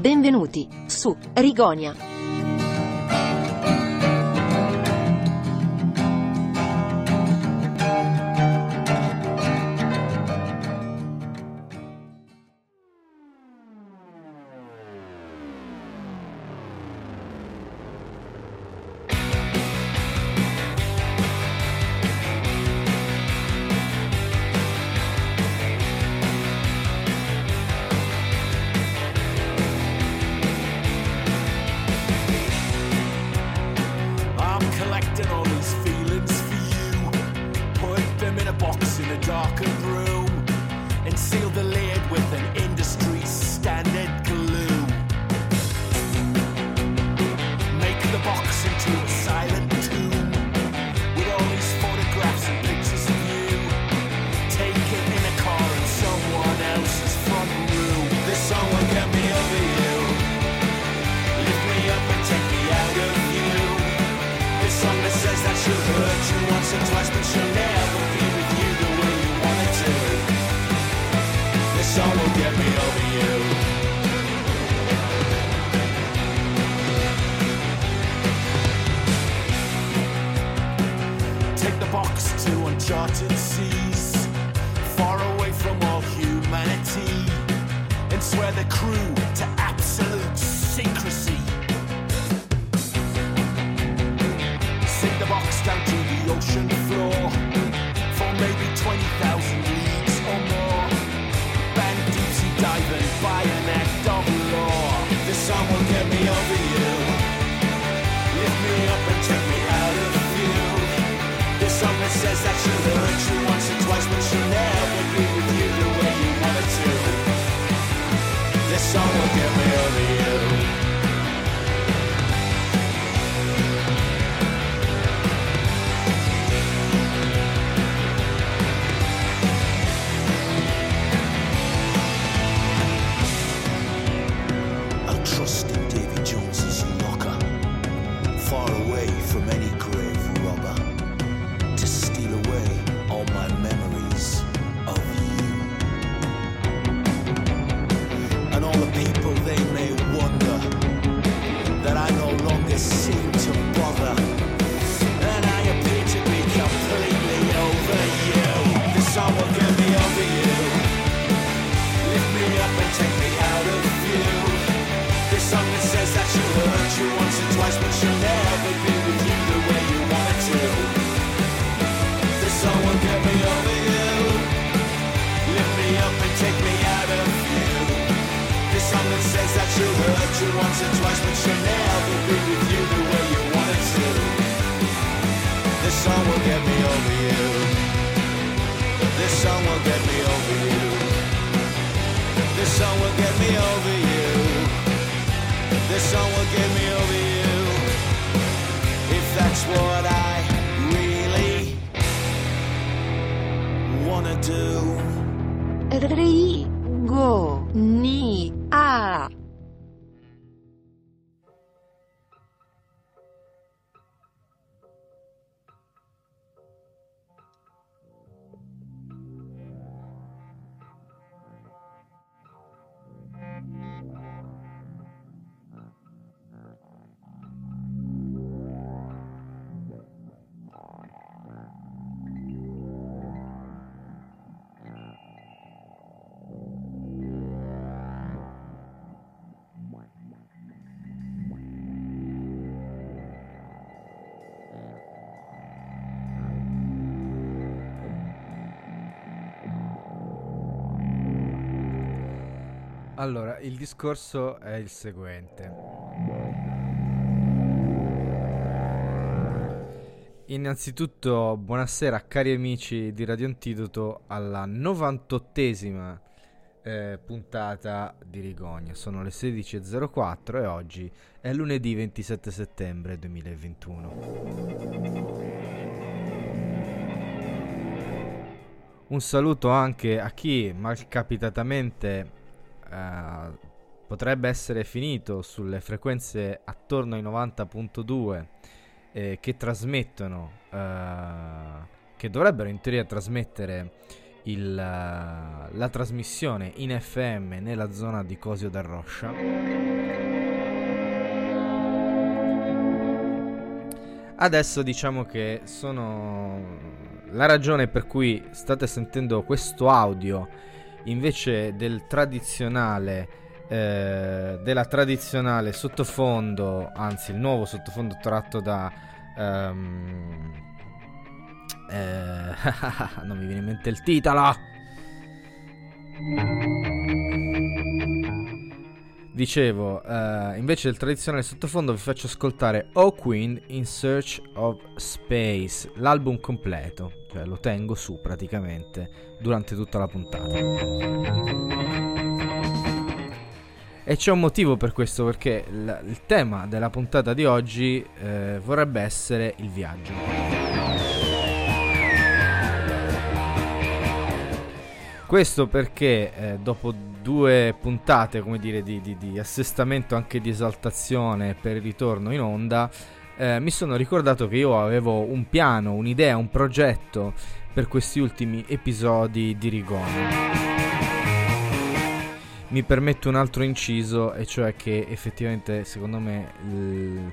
[0.00, 2.09] Benvenuti su Rigonia.
[180.62, 184.08] once or twice, but she'll never be with you the way you want it to.
[185.82, 187.42] This song will get me over you.
[189.18, 190.88] This song will get me over you.
[192.56, 194.28] This song will get me over you.
[195.90, 197.54] This song will get me over you.
[199.18, 200.34] If that's what I
[200.94, 201.56] really
[204.06, 204.66] wanna do.
[206.16, 206.70] Re.
[207.74, 208.19] Ni
[253.20, 255.70] Allora, il discorso è il seguente.
[260.46, 266.18] Innanzitutto, buonasera cari amici di Radio Antidoto alla 98esima
[266.82, 268.94] eh, puntata di Rigogna.
[268.94, 271.12] Sono le 16.04 e oggi
[271.42, 274.12] è lunedì 27 settembre 2021.
[279.08, 282.38] Un saluto anche a chi malcapitatamente
[282.90, 283.68] eh,
[284.06, 288.46] potrebbe essere finito sulle frequenze attorno ai 90.2
[289.12, 290.50] eh, che trasmettono,
[292.16, 293.92] che dovrebbero in teoria trasmettere
[294.44, 299.32] il, la trasmissione in FM nella zona di Cosio del Roscia.
[304.42, 306.78] Adesso diciamo che sono
[307.32, 310.48] la ragione per cui state sentendo questo audio
[311.04, 313.28] invece del tradizionale
[313.68, 318.92] eh, della tradizionale sottofondo, anzi il nuovo sottofondo tratto da
[319.36, 320.52] um,
[321.88, 322.54] eh,
[323.24, 324.54] non mi viene in mente il titolo.
[329.32, 335.90] Dicevo, uh, invece del tradizionale sottofondo vi faccio ascoltare O Queen in Search of Space,
[335.94, 340.58] l'album completo, cioè lo tengo su praticamente durante tutta la puntata.
[344.04, 348.60] E c'è un motivo per questo, perché l- il tema della puntata di oggi eh,
[348.62, 350.12] vorrebbe essere il viaggio.
[355.26, 361.54] Questo perché eh, dopo due puntate, come dire, di, di, di, assestamento anche di esaltazione
[361.54, 362.90] per il ritorno in onda,
[363.36, 367.32] eh, mi sono ricordato che io avevo un piano, un'idea, un progetto
[367.72, 370.58] per questi ultimi episodi di Rigoni.
[372.68, 377.32] Mi permetto un altro inciso, e cioè che effettivamente, secondo me, l-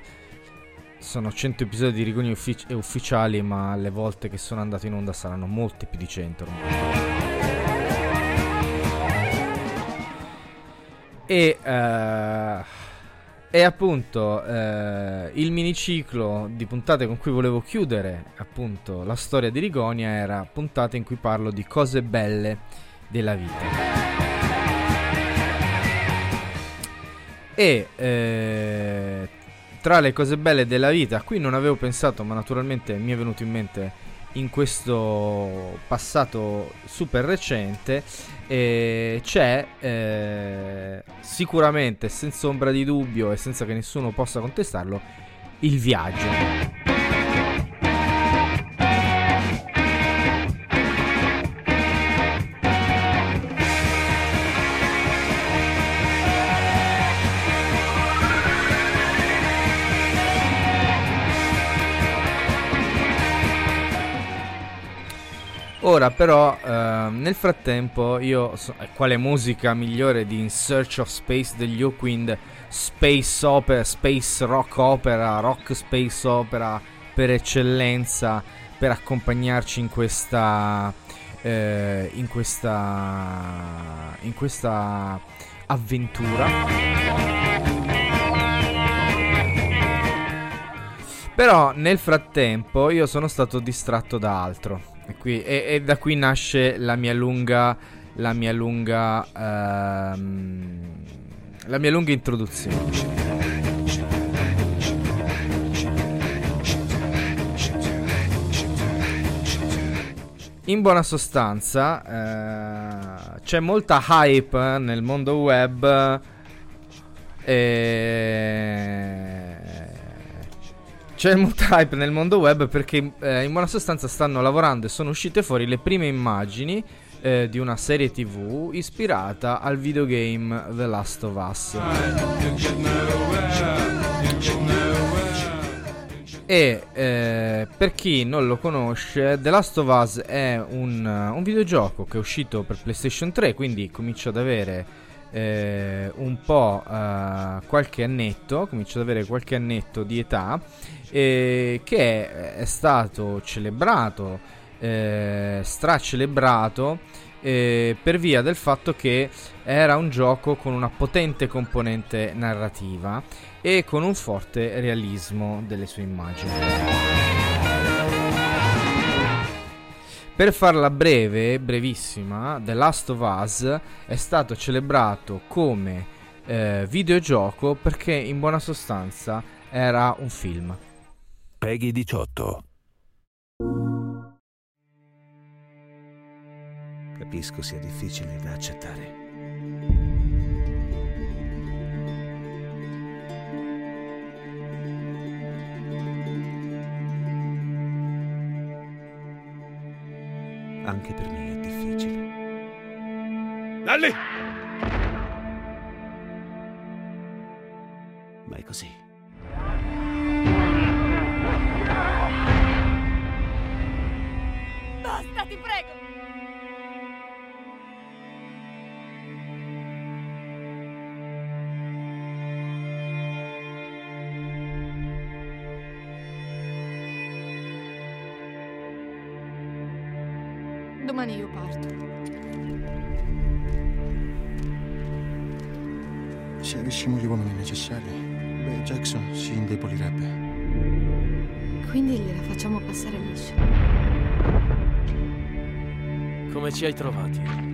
[0.98, 5.12] sono 100 episodi di Rigoni uffic- ufficiali, ma le volte che sono andato in onda
[5.12, 7.77] saranno molte più di 100 ormai.
[11.30, 12.64] E, uh,
[13.50, 19.60] e appunto uh, il miniciclo di puntate con cui volevo chiudere appunto la storia di
[19.60, 22.60] Rigonia era puntate in cui parlo di cose belle
[23.08, 24.06] della vita.
[27.54, 29.28] E eh,
[29.82, 33.42] tra le cose belle della vita, qui non avevo pensato, ma naturalmente mi è venuto
[33.42, 33.92] in mente
[34.32, 38.02] in questo passato super recente
[38.46, 45.00] eh, c'è eh, sicuramente senza ombra di dubbio e senza che nessuno possa contestarlo
[45.60, 47.37] il viaggio
[65.88, 66.68] Ora però uh,
[67.10, 72.36] nel frattempo io so, eh, quale musica migliore di In Search of Space degli Oakwind
[72.68, 76.78] Space Opera, Space Rock Opera, Rock Space Opera
[77.14, 78.42] per eccellenza
[78.76, 80.92] per accompagnarci in questa
[81.40, 85.18] eh, in questa in questa
[85.68, 86.46] avventura.
[91.34, 94.96] Però nel frattempo io sono stato distratto da altro.
[95.08, 97.76] E, qui, e, e, da qui nasce la mia lunga.
[98.16, 99.26] La mia lunga.
[99.34, 101.04] Ehm,
[101.66, 103.16] la mia lunga introduzione.
[110.66, 116.20] In buona sostanza, eh, c'è molta hype nel mondo web.
[117.42, 119.47] E
[121.18, 125.10] c'è molta hype nel mondo web perché eh, in buona sostanza stanno lavorando e sono
[125.10, 126.80] uscite fuori le prime immagini
[127.20, 131.76] eh, di una serie tv ispirata al videogame The Last of Us.
[136.46, 142.04] E eh, per chi non lo conosce, The Last of Us è un, un videogioco
[142.04, 148.02] che è uscito per PlayStation 3, quindi comincia ad avere eh, un po' uh, qualche
[148.02, 150.60] annetto, comincio ad avere qualche annetto di età,
[151.10, 154.40] eh, che è, stato celebrato,
[154.78, 156.98] eh, stracelebrato
[157.40, 159.30] eh, per via del fatto che
[159.64, 163.22] era un gioco con una potente componente narrativa
[163.60, 166.50] e con un forte realismo delle sue immagini.
[170.34, 176.06] Per farla breve, brevissima, The Last of Us è stato celebrato come
[176.46, 180.76] eh, videogioco perché in buona sostanza era un film.
[181.58, 182.62] Peggy 18
[187.18, 189.26] Capisco sia difficile da accettare.
[200.84, 202.22] Anche per me è difficile.
[203.82, 204.12] Dalli!
[208.44, 209.07] Ma è così.
[246.78, 247.67] Ci hai trovati?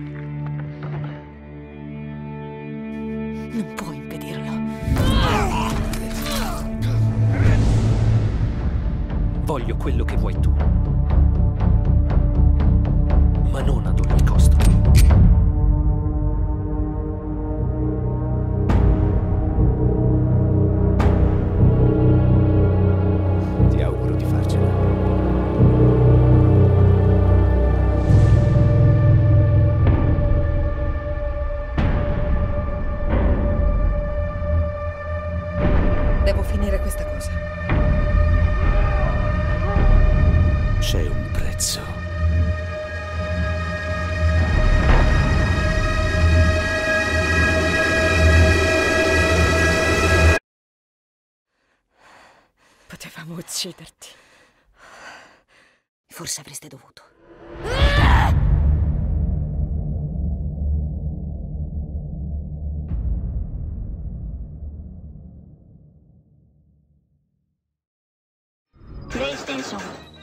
[69.45, 70.13] PlayStation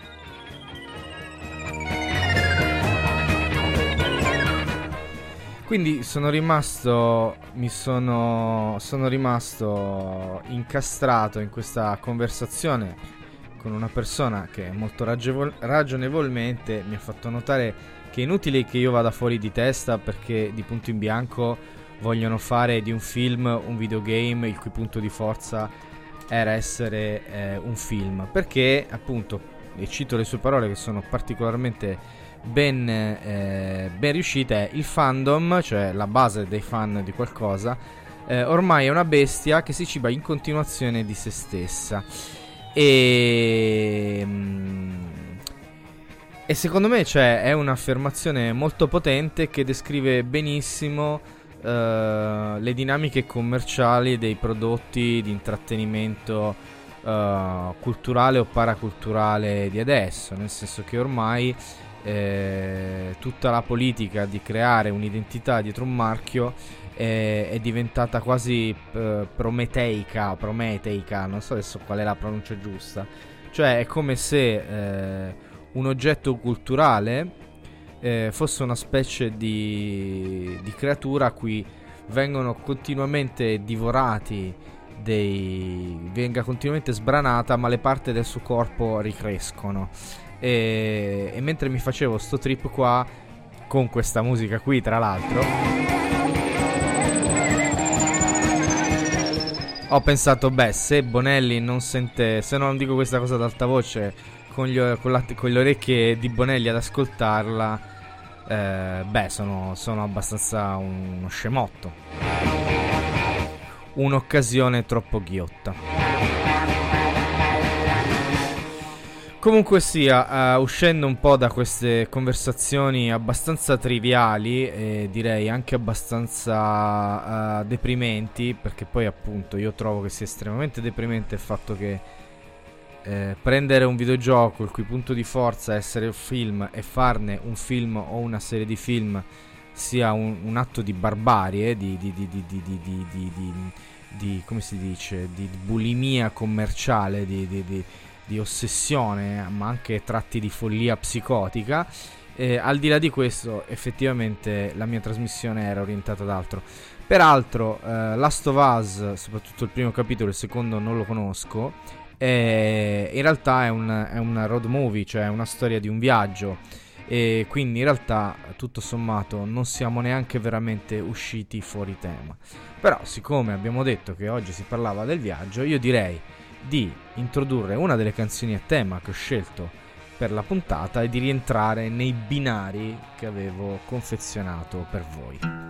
[5.64, 12.94] Quindi sono rimasto, mi sono, sono rimasto incastrato in questa conversazione
[13.56, 17.74] con una persona che molto raggevol- ragionevolmente mi ha fatto notare
[18.10, 21.56] che è inutile che io vada fuori di testa perché di punto in bianco
[22.00, 25.70] vogliono fare di un film un videogame il cui punto di forza
[26.32, 28.26] era essere eh, un film.
[28.32, 29.40] Perché appunto,
[29.76, 31.98] e cito le sue parole che sono particolarmente
[32.42, 37.76] ben, eh, ben riuscite, il fandom, cioè la base dei fan di qualcosa,
[38.26, 42.02] eh, ormai è una bestia che si ciba in continuazione di se stessa.
[42.72, 44.22] E...
[44.24, 45.04] mm,
[46.46, 51.20] E secondo me cioè, è un'affermazione molto potente che descrive benissimo
[51.62, 56.54] eh, le dinamiche commerciali dei prodotti di intrattenimento
[57.04, 61.54] eh, culturale o paraculturale di adesso, nel senso che ormai
[62.02, 66.54] eh, tutta la politica di creare un'identità dietro un marchio
[66.94, 73.06] è, è diventata quasi eh, prometeica, prometeica, non so adesso qual è la pronuncia giusta,
[73.50, 74.54] cioè è come se
[75.28, 75.34] eh,
[75.72, 77.50] un oggetto culturale
[78.02, 81.64] eh, fosse una specie di, di creatura a cui
[82.08, 84.52] vengono continuamente divorati
[85.00, 89.88] dei venga continuamente sbranata ma le parti del suo corpo ricrescono.
[90.40, 93.06] E, e mentre mi facevo sto trip qua
[93.68, 95.40] con questa musica qui tra l'altro
[99.88, 104.14] ho pensato beh se Bonelli non sente se non dico questa cosa ad alta voce
[104.52, 107.80] con, gli con la- con le orecchie di Bonelli ad ascoltarla
[108.48, 111.92] eh, beh sono, sono abbastanza uno scemotto.
[113.94, 115.74] Un'occasione troppo ghiotta.
[119.42, 127.60] Comunque sia, eh, uscendo un po' da queste conversazioni abbastanza triviali e direi anche abbastanza
[127.60, 132.00] eh, deprimenti, perché poi appunto io trovo che sia estremamente deprimente il fatto che
[133.04, 137.38] eh, prendere un videogioco il cui punto di forza è essere un film e farne
[137.42, 139.22] un film o una serie di film
[139.72, 142.28] sia un, un atto di barbarie, di, di, di,
[144.16, 151.86] di, come si dice, di bulimia commerciale, di, ossessione, ma anche tratti di follia psicotica.
[152.34, 156.62] Eh, al di là di questo, effettivamente la mia trasmissione era orientata ad altro.
[157.06, 161.72] Peraltro, eh, Last of Us, soprattutto il primo capitolo, il secondo non lo conosco,
[162.22, 166.58] eh, in realtà è un, è un road movie, cioè una storia di un viaggio.
[167.08, 172.36] E quindi in realtà, tutto sommato, non siamo neanche veramente usciti fuori tema.
[172.80, 176.20] Però, siccome abbiamo detto che oggi si parlava del viaggio, io direi
[176.62, 179.68] di introdurre una delle canzoni a tema che ho scelto
[180.16, 185.62] per la puntata e di rientrare nei binari che avevo confezionato per voi.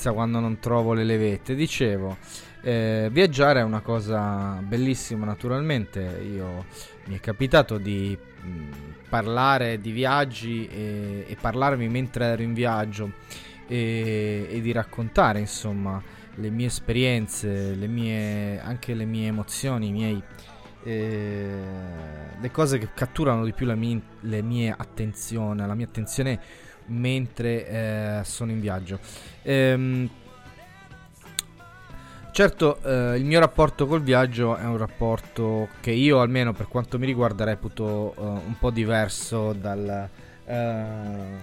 [0.00, 1.54] Pizza quando non trovo le levette.
[1.54, 2.16] Dicevo,
[2.62, 6.00] eh, viaggiare è una cosa bellissima naturalmente.
[6.34, 6.64] Io
[7.04, 8.72] mi è capitato di mm,
[9.10, 13.12] parlare di viaggi e, e parlarmi mentre ero in viaggio
[13.66, 16.02] e, e di raccontare insomma
[16.36, 20.22] le mie esperienze, le mie, anche le mie emozioni, miei
[20.82, 21.58] eh,
[22.40, 26.40] le cose che catturano di più la mia, le mie attenzione, la mia attenzione
[26.90, 28.98] mentre eh, sono in viaggio.
[29.42, 30.08] Ehm,
[32.32, 36.98] certo, eh, il mio rapporto col viaggio è un rapporto che io, almeno per quanto
[36.98, 40.08] mi riguarda, reputo eh, un po' diverso dal,
[40.44, 40.84] eh,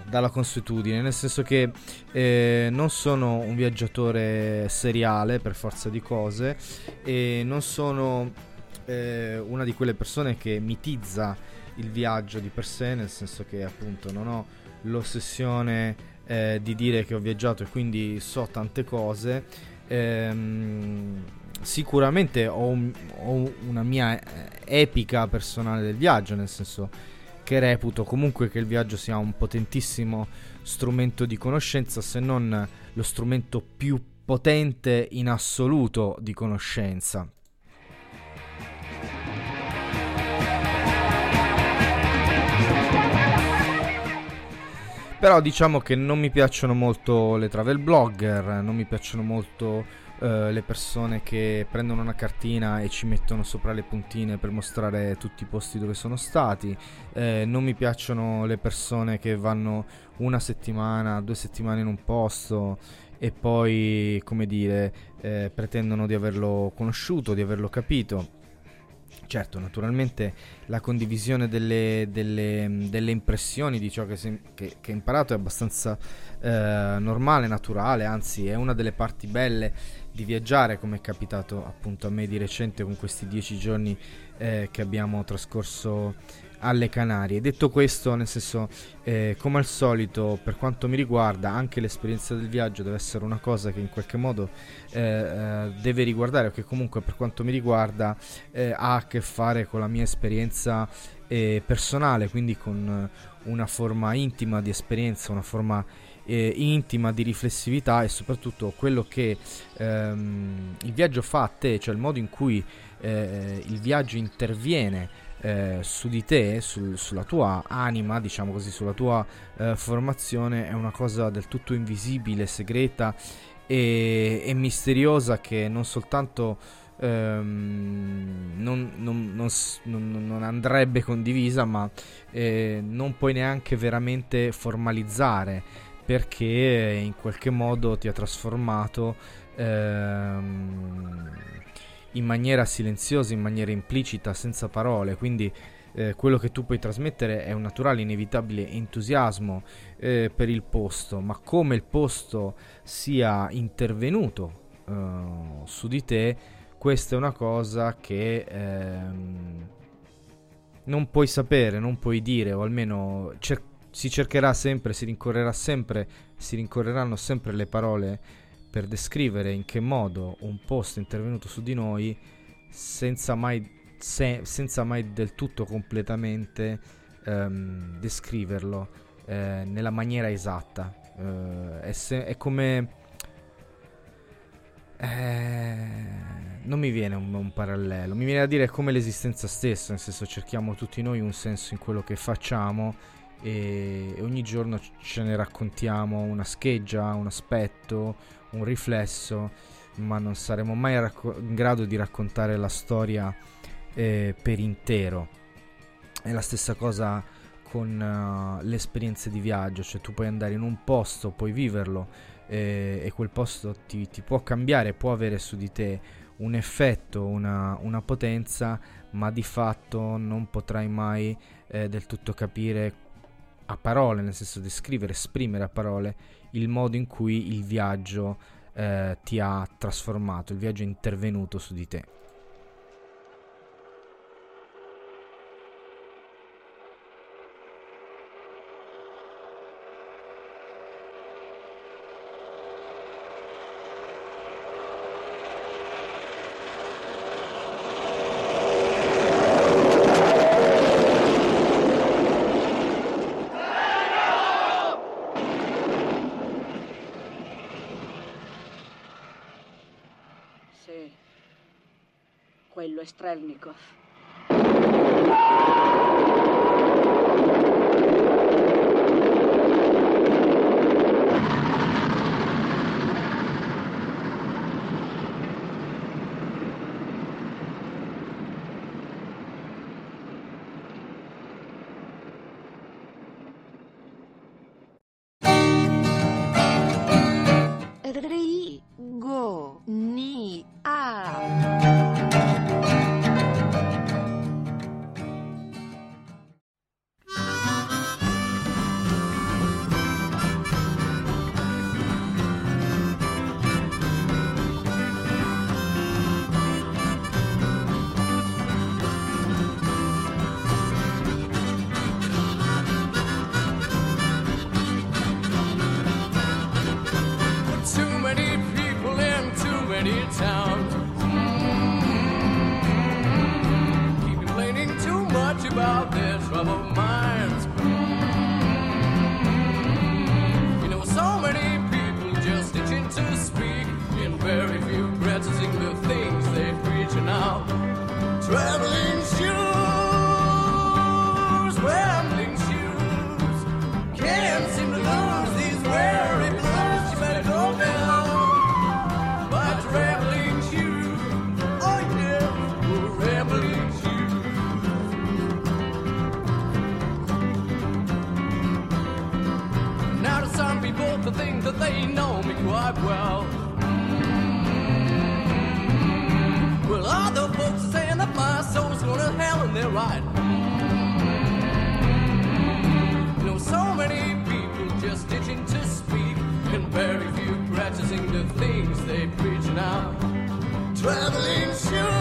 [0.09, 1.71] dalla consuetudine, nel senso che
[2.11, 6.57] eh, non sono un viaggiatore seriale per forza di cose
[7.03, 8.31] e non sono
[8.85, 11.35] eh, una di quelle persone che mitizza
[11.75, 14.45] il viaggio di per sé, nel senso che appunto non ho
[14.87, 15.95] l'ossessione
[16.25, 19.45] eh, di dire che ho viaggiato e quindi so tante cose.
[19.87, 21.23] Ehm,
[21.61, 26.89] sicuramente ho, un- ho una mia eh, epica personale del viaggio, nel senso
[27.43, 30.27] che reputo comunque che il viaggio sia un potentissimo
[30.61, 37.25] strumento di conoscenza, se non lo strumento più potente in assoluto di conoscenza.
[45.19, 49.83] Però diciamo che non mi piacciono molto le travel blogger, non mi piacciono molto
[50.19, 55.15] eh, le persone che prendono una cartina e ci mettono sopra le puntine per mostrare
[55.17, 56.77] tutti i posti dove sono stati,
[57.13, 59.85] eh, non mi piacciono le persone che vanno
[60.17, 62.77] una settimana, due settimane in un posto
[63.17, 68.36] e poi, come dire, eh, pretendono di averlo conosciuto, di averlo capito.
[69.25, 70.33] Certo, naturalmente
[70.67, 75.35] la condivisione delle, delle- delle impressioni di ciò che, si- che, che hai imparato è
[75.35, 75.97] abbastanza
[76.39, 79.73] eh, normale, naturale, anzi è una delle parti belle
[80.13, 83.97] di viaggiare, come è capitato appunto a me di recente con questi dieci giorni
[84.37, 86.15] eh, che abbiamo trascorso
[86.59, 87.41] alle Canarie.
[87.41, 88.69] Detto questo, nel senso,
[89.03, 93.37] eh, come al solito, per quanto mi riguarda, anche l'esperienza del viaggio deve essere una
[93.37, 94.49] cosa che in qualche modo
[94.91, 98.17] eh, eh, deve riguardare, o che comunque per quanto mi riguarda
[98.51, 100.87] eh, ha a che fare con la mia esperienza
[101.27, 103.09] eh, personale, quindi con
[103.43, 105.83] una forma intima di esperienza, una forma
[106.25, 109.37] eh, intima di riflessività e soprattutto quello che
[109.77, 112.63] ehm, il viaggio fa a te, cioè il modo in cui
[112.99, 115.07] il viaggio interviene
[115.41, 119.25] eh, su di te, sul- sulla tua anima, diciamo così, sulla tua
[119.57, 123.13] eh, formazione, è una cosa del tutto invisibile, segreta
[123.65, 126.57] e, e misteriosa che non soltanto
[126.99, 129.33] ehm, non, non-
[129.83, 131.89] non non andrebbe condivisa, ma
[132.31, 135.63] eh, non puoi neanche veramente formalizzare
[136.05, 139.15] perché in qualche modo ti ha trasformato
[139.55, 141.31] ehm,
[142.17, 145.51] in maniera silenziosa, in maniera implicita, senza parole, quindi
[145.93, 149.63] eh, quello che tu puoi trasmettere è un naturale, inevitabile entusiasmo
[149.97, 156.37] eh, per il posto, ma come il posto sia intervenuto eh, su di te,
[156.77, 159.67] questa è una cosa che ehm,
[160.83, 166.07] non puoi sapere, non puoi dire, o almeno cer- si cercherà sempre, si rincorrerà sempre,
[166.35, 168.19] si rincorreranno sempre le parole
[168.69, 172.17] per descrivere in che modo un posto è intervenuto su di noi
[172.69, 176.79] senza mai se- senza mai del tutto completamente
[177.25, 178.89] ehm, descriverlo
[179.25, 180.93] eh, nella maniera esatta.
[181.17, 183.05] Eh, è, se- è come...
[184.99, 185.85] Eh,
[186.63, 190.25] non mi viene un, un parallelo, mi viene a dire come l'esistenza stessa, nel senso
[190.25, 192.95] cerchiamo tutti noi un senso in quello che facciamo
[193.41, 198.15] e ogni giorno ce ne raccontiamo una scheggia, un aspetto,
[198.51, 199.51] un riflesso,
[199.95, 203.35] ma non saremo mai racco- in grado di raccontare la storia
[203.93, 205.27] eh, per intero.
[206.21, 207.23] È la stessa cosa
[207.69, 212.07] con uh, le esperienze di viaggio, cioè tu puoi andare in un posto, puoi viverlo
[212.47, 215.99] eh, e quel posto ti, ti, può cambiare, può avere su di te
[216.37, 218.79] un effetto, una, una potenza,
[219.11, 223.05] ma di fatto non potrai mai eh, del tutto capire
[223.67, 226.15] a parole, nel senso descrivere, esprimere a parole
[226.51, 228.37] il modo in cui il viaggio
[228.73, 232.03] eh, ti ha trasformato, il viaggio è intervenuto su di te.
[318.27, 320.91] Many people in too many towns.
[324.23, 327.63] Keep complaining too much about their troubled minds.
[330.83, 333.87] You know, so many people just itching to speak,
[334.23, 337.53] and very few practicing the things they preach now.
[338.45, 338.96] Traveling
[369.77, 370.23] they're right.
[373.39, 376.37] You know, so many people just itching to speak,
[376.73, 380.15] and very few practicing the things they preach now.
[380.95, 382.16] Traveling shoes,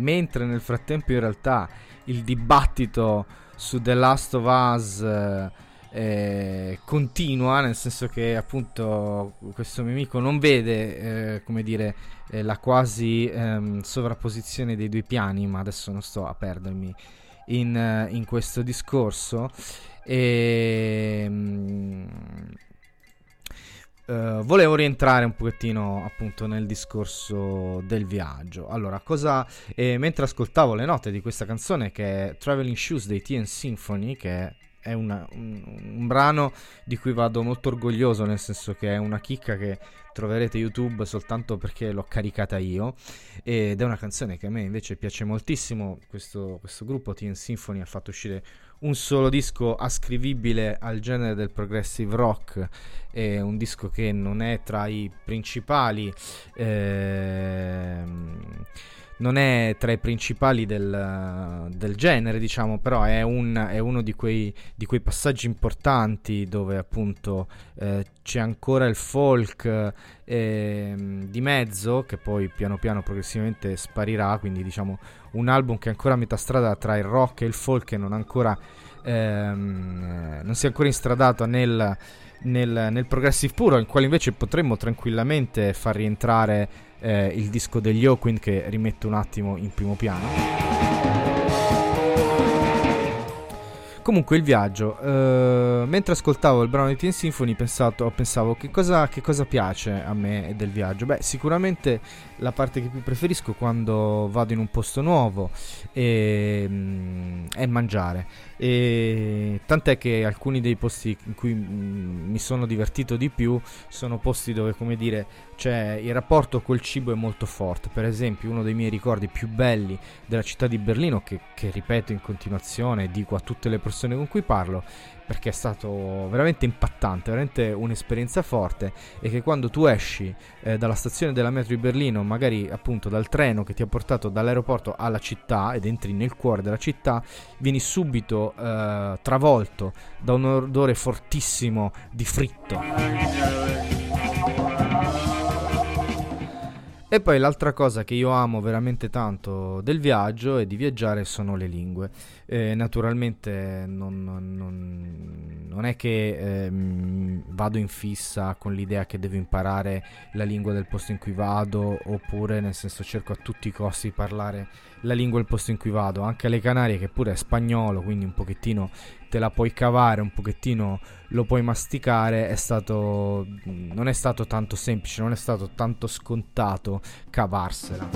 [0.00, 1.68] mentre nel frattempo in realtà
[2.04, 5.50] il dibattito su The Last of Us eh,
[5.92, 11.94] eh, continua, nel senso che appunto questo mio amico non vede, eh, come dire,
[12.30, 16.94] eh, la quasi ehm, sovrapposizione dei due piani, ma adesso non sto a perdermi
[17.46, 19.50] in, eh, in questo discorso.
[20.04, 21.28] E,
[24.10, 28.66] eh, volevo rientrare un pochettino appunto nel discorso del viaggio.
[28.66, 29.46] Allora, cosa
[29.76, 34.16] eh, mentre ascoltavo le note di questa canzone che è Traveling Shoes dei TN Symphony,
[34.16, 35.62] che è una- un,
[35.94, 36.52] un brano
[36.84, 39.78] di cui vado molto orgoglioso, nel senso che è una chicca che
[40.12, 42.94] troverete YouTube soltanto perché l'ho caricata io
[43.44, 45.98] ed è una canzone che a me invece piace moltissimo.
[46.08, 48.42] Questo, questo gruppo TN Symphony ha fatto uscire
[48.80, 52.68] un solo disco ascrivibile al genere del progressive rock,
[53.10, 56.12] è un disco che non è tra i principali,
[56.54, 58.64] ehm,
[59.18, 64.14] non è tra i principali del, del genere, diciamo, però è, un- è uno di
[64.14, 69.92] quei, di quei passaggi importanti dove appunto eh, c'è ancora il folk
[70.24, 74.98] ehm, di mezzo, che poi piano piano progressivamente sparirà, quindi diciamo
[75.32, 77.96] un album che è ancora a metà strada tra il rock e il folk e
[77.96, 78.56] non ancora
[79.02, 81.96] ehm, eh, non si è ancora instradato nel,
[82.42, 86.68] nel, nel progressive puro, in quale invece potremmo tranquillamente far rientrare
[87.00, 90.78] eh, il disco degli Oquin che rimette un attimo in primo piano.
[94.02, 99.06] Comunque il viaggio, eh, mentre ascoltavo il brano di Teen Symphony pensato, pensavo che cosa,
[99.08, 101.04] che cosa piace a me del viaggio.
[101.04, 102.00] Beh, sicuramente
[102.40, 105.50] la parte che più preferisco quando vado in un posto nuovo
[105.92, 108.26] e, mm, è mangiare.
[108.56, 114.18] E tant'è che alcuni dei posti in cui mm, mi sono divertito di più sono
[114.18, 115.26] posti dove, come dire,
[115.56, 117.90] cioè il rapporto col cibo è molto forte.
[117.92, 122.12] Per esempio, uno dei miei ricordi più belli della città di Berlino, che, che ripeto
[122.12, 124.82] in continuazione, dico a tutte le persone con cui parlo,
[125.30, 130.96] perché è stato veramente impattante, veramente un'esperienza forte, e che quando tu esci eh, dalla
[130.96, 135.20] stazione della metro di Berlino, magari appunto dal treno che ti ha portato dall'aeroporto alla
[135.20, 137.22] città ed entri nel cuore della città,
[137.58, 143.99] vieni subito eh, travolto da un odore fortissimo di fritto.
[147.12, 151.56] E poi l'altra cosa che io amo veramente tanto del viaggio e di viaggiare sono
[151.56, 152.08] le lingue.
[152.46, 154.54] Eh, naturalmente non, non-
[155.68, 160.86] non- è che ehm, vado in fissa con l'idea che devo imparare la lingua del
[160.86, 164.68] posto in cui vado, oppure nel senso cerco a tutti i costi di parlare
[165.00, 166.22] la lingua del posto in cui vado.
[166.22, 168.88] Anche alle Canarie, che pure è spagnolo, quindi un pochettino
[169.30, 174.76] te la puoi cavare, un pochettino lo puoi masticare, è stato, non è stato tanto
[174.76, 178.08] semplice, non è stato tanto scontato cavarsela.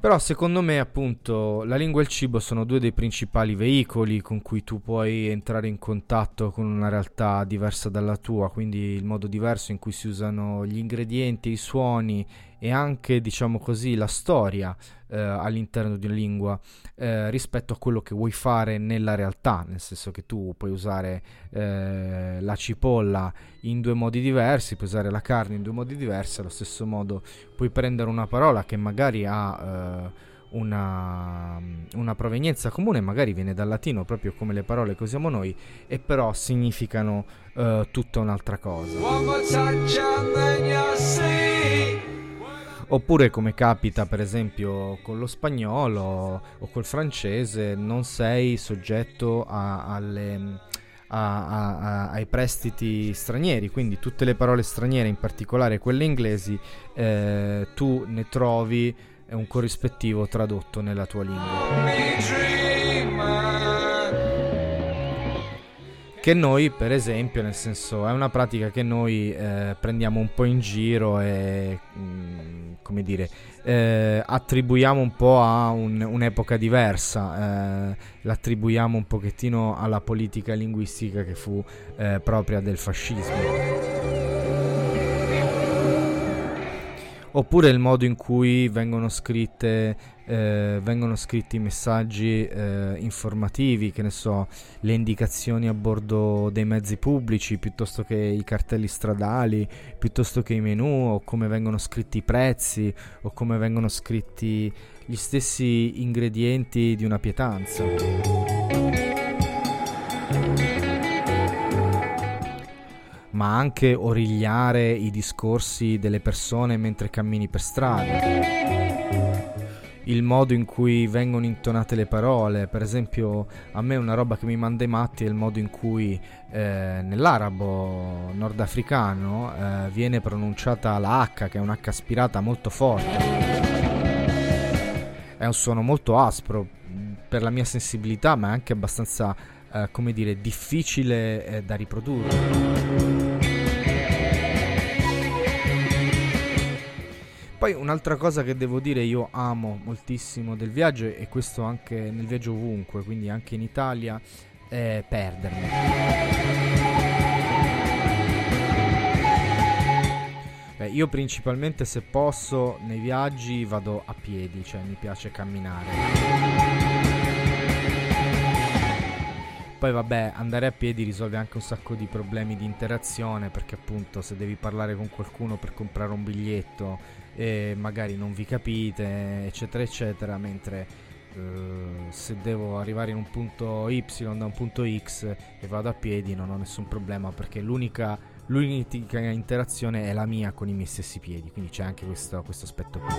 [0.00, 4.42] Però secondo me appunto la lingua e il cibo sono due dei principali veicoli con
[4.42, 9.28] cui tu puoi entrare in contatto con una realtà diversa dalla tua, quindi il modo
[9.28, 12.26] diverso in cui si usano gli ingredienti, i suoni
[12.64, 14.76] e anche diciamo così la storia
[15.08, 16.60] eh, all'interno di una lingua
[16.94, 21.22] eh, rispetto a quello che vuoi fare nella realtà, nel senso che tu puoi usare
[21.50, 26.38] eh, la cipolla in due modi diversi, puoi usare la carne in due modi diversi,
[26.38, 27.22] allo stesso modo
[27.56, 31.60] puoi prendere una parola che magari ha eh, una,
[31.94, 35.52] una provenienza comune, magari viene dal latino proprio come le parole che usiamo noi,
[35.88, 37.24] e però significano
[37.56, 39.00] eh, tutta un'altra cosa.
[42.92, 49.86] Oppure come capita per esempio con lo spagnolo o col francese, non sei soggetto a-
[49.86, 50.58] alle,
[51.06, 56.58] a- a- ai prestiti stranieri, quindi tutte le parole straniere, in particolare quelle inglesi,
[56.94, 58.94] eh, tu ne trovi
[59.30, 61.80] un corrispettivo tradotto nella tua lingua.
[66.22, 70.44] Che noi, per esempio, nel senso, è una pratica che noi eh, prendiamo un po'
[70.44, 73.28] in giro e, mm, come dire,
[73.64, 81.24] eh, attribuiamo un po' a un- un'epoca diversa, eh, l'attribuiamo un pochettino alla politica linguistica
[81.24, 81.60] che fu
[81.96, 84.21] eh, propria del fascismo.
[87.34, 94.10] Oppure il modo in cui vengono scritte eh, vengono scritti messaggi eh, informativi, che ne
[94.10, 94.48] so,
[94.80, 99.66] le indicazioni a bordo dei mezzi pubblici, piuttosto che i cartelli stradali,
[99.98, 102.92] piuttosto che i menu, o come vengono scritti i prezzi,
[103.22, 104.72] o come vengono scritti
[105.04, 108.61] gli stessi ingredienti di una pietanza.
[113.42, 118.20] Ma anche origliare i discorsi delle persone mentre cammini per strada.
[120.04, 124.46] Il modo in cui vengono intonate le parole, per esempio, a me una roba che
[124.46, 126.20] mi manda i matti è il modo in cui
[126.52, 133.18] eh, nell'arabo nordafricano eh, viene pronunciata la H, che è un H aspirata molto forte.
[135.36, 136.64] È un suono molto aspro
[137.28, 139.34] per la mia sensibilità, ma è anche abbastanza,
[139.72, 143.11] eh, come dire, difficile eh, da riprodurre.
[147.62, 152.26] Poi un'altra cosa che devo dire io amo moltissimo del viaggio e questo anche nel
[152.26, 154.20] viaggio ovunque, quindi anche in Italia,
[154.68, 155.68] è perdermi.
[160.76, 165.86] Beh, io principalmente se posso nei viaggi vado a piedi, cioè mi piace camminare.
[169.78, 174.20] Poi vabbè, andare a piedi risolve anche un sacco di problemi di interazione perché appunto
[174.20, 179.82] se devi parlare con qualcuno per comprare un biglietto e magari non vi capite, eccetera,
[179.82, 180.86] eccetera, mentre
[181.34, 185.24] eh, se devo arrivare in un punto Y da un punto X
[185.60, 190.52] e vado a piedi non ho nessun problema perché l'unica, l'unica interazione è la mia
[190.52, 193.14] con i miei stessi piedi, quindi c'è anche questo, questo aspetto qui.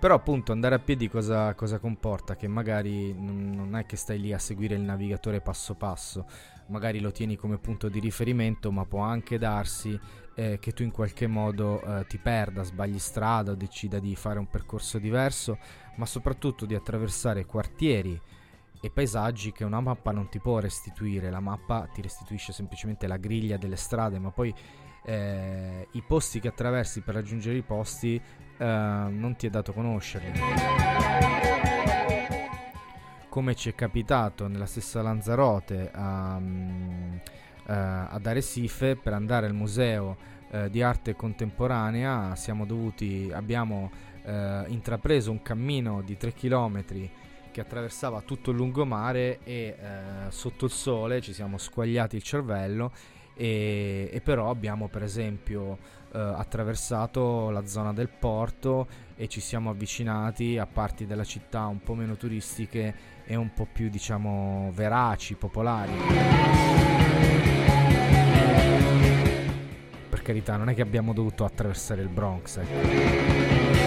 [0.00, 2.34] Però appunto andare a piedi cosa, cosa comporta?
[2.34, 6.26] Che magari non è che stai lì a seguire il navigatore passo passo,
[6.66, 9.96] magari lo tieni come punto di riferimento, ma può anche darsi
[10.34, 14.38] eh, che tu in qualche modo eh, ti perda, sbagli strada o decida di fare
[14.38, 15.58] un percorso diverso,
[15.96, 18.20] ma soprattutto di attraversare quartieri
[18.84, 23.16] e paesaggi che una mappa non ti può restituire, la mappa ti restituisce semplicemente la
[23.16, 24.52] griglia delle strade, ma poi
[25.04, 30.40] eh, i posti che attraversi per raggiungere i posti eh, non ti è dato conoscerli.
[33.28, 37.14] Come ci è capitato nella stessa Lanzarote a, mm,
[37.66, 40.16] eh, ad Aresife per andare al museo
[40.52, 43.90] eh, di arte contemporanea siamo dovuti abbiamo
[44.22, 46.84] eh, intrapreso un cammino di 3 km
[47.50, 52.92] che attraversava tutto il lungomare e eh, sotto il sole ci siamo squagliati il cervello
[53.34, 55.78] e, e però abbiamo per esempio
[56.12, 58.86] eh, attraversato la zona del porto
[59.16, 62.94] e ci siamo avvicinati a parti della città un po' meno turistiche
[63.24, 67.41] e un po' più diciamo veraci, popolari.
[70.22, 72.58] Carità, non è che abbiamo dovuto attraversare il Bronx.
[72.58, 73.80] Ecco.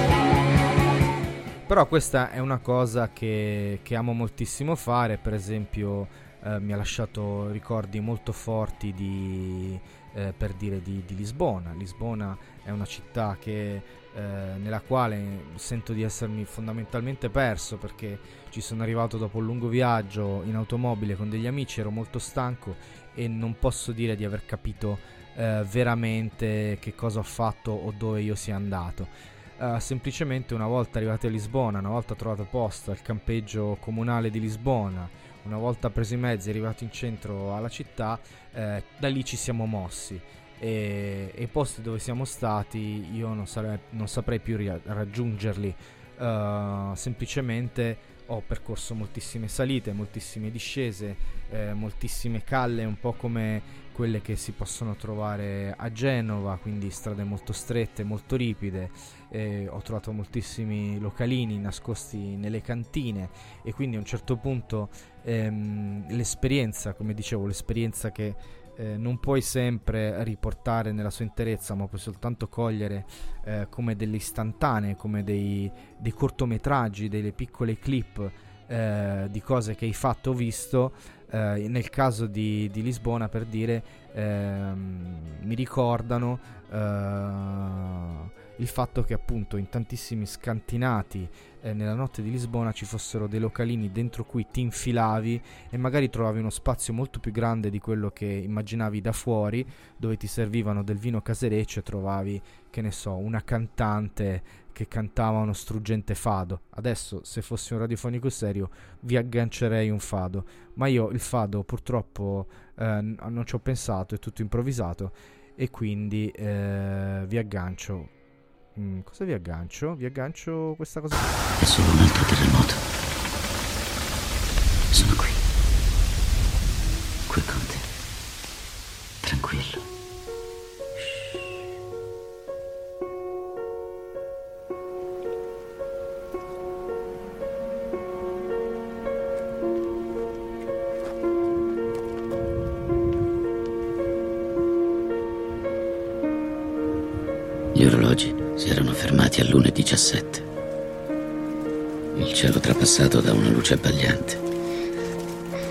[1.65, 6.07] Però questa è una cosa che, che amo moltissimo fare, per esempio
[6.43, 9.79] eh, mi ha lasciato ricordi molto forti di,
[10.13, 11.73] eh, per dire di, di Lisbona.
[11.73, 13.81] Lisbona è una città che,
[14.13, 14.21] eh,
[14.57, 18.19] nella quale sento di essermi fondamentalmente perso perché
[18.49, 22.75] ci sono arrivato dopo un lungo viaggio in automobile con degli amici, ero molto stanco
[23.15, 24.99] e non posso dire di aver capito
[25.35, 29.33] eh, veramente che cosa ho fatto o dove io sia andato.
[29.57, 34.41] Uh, semplicemente una volta arrivati a Lisbona, una volta trovato posto al campeggio comunale di
[34.41, 35.09] Lisbona,
[35.43, 38.19] una volta presi i mezzi e arrivati in centro alla città,
[38.51, 40.19] eh, da lì ci siamo mossi.
[40.57, 45.75] E, e i posti dove siamo stati io non, sare- non saprei più ri- raggiungerli.
[46.17, 51.15] Uh, semplicemente ho percorso moltissime salite, moltissime discese,
[51.49, 57.23] eh, moltissime calle, un po' come quelle che si possono trovare a Genova, quindi strade
[57.23, 58.91] molto strette, molto ripide.
[59.29, 63.29] eh, ho trovato moltissimi localini nascosti nelle cantine
[63.63, 64.89] e quindi a un certo punto
[65.23, 68.35] ehm, l'esperienza, come dicevo, l'esperienza che
[68.75, 73.05] eh, non puoi sempre riportare nella sua interezza, ma puoi soltanto cogliere
[73.45, 78.31] eh, come delle istantanee, come dei, dei cortometraggi, delle piccole clip
[78.67, 80.93] eh, di cose che hai fatto o visto.
[81.35, 83.83] Eh, nel caso di, di Lisbona, per dire,
[84.13, 86.39] ehm, mi ricordano
[86.71, 91.27] eh, il fatto che appunto in tantissimi scantinati
[91.59, 96.09] eh, nella notte di Lisbona ci fossero dei localini dentro cui ti infilavi e magari
[96.09, 99.65] trovavi uno spazio molto più grande di quello che immaginavi da fuori,
[99.97, 105.39] dove ti servivano del vino casereccio e trovavi, che ne so, una cantante che cantava
[105.39, 106.63] uno struggente fado.
[106.71, 108.69] Adesso, se fossi un radiofonico serio,
[108.99, 112.47] vi aggancerei un fado, ma io il fado purtroppo
[112.77, 115.13] eh, non ci ho pensato, è tutto improvvisato
[115.55, 118.09] e quindi eh, vi aggancio.
[118.77, 119.95] Mm, cosa vi aggancio?
[119.95, 121.15] Vi aggancio questa cosa.
[121.57, 122.73] È solo un altro terremoto.
[124.91, 125.15] Sono.
[125.15, 125.34] Qui
[152.95, 154.39] trapassato da una luce abbagliante.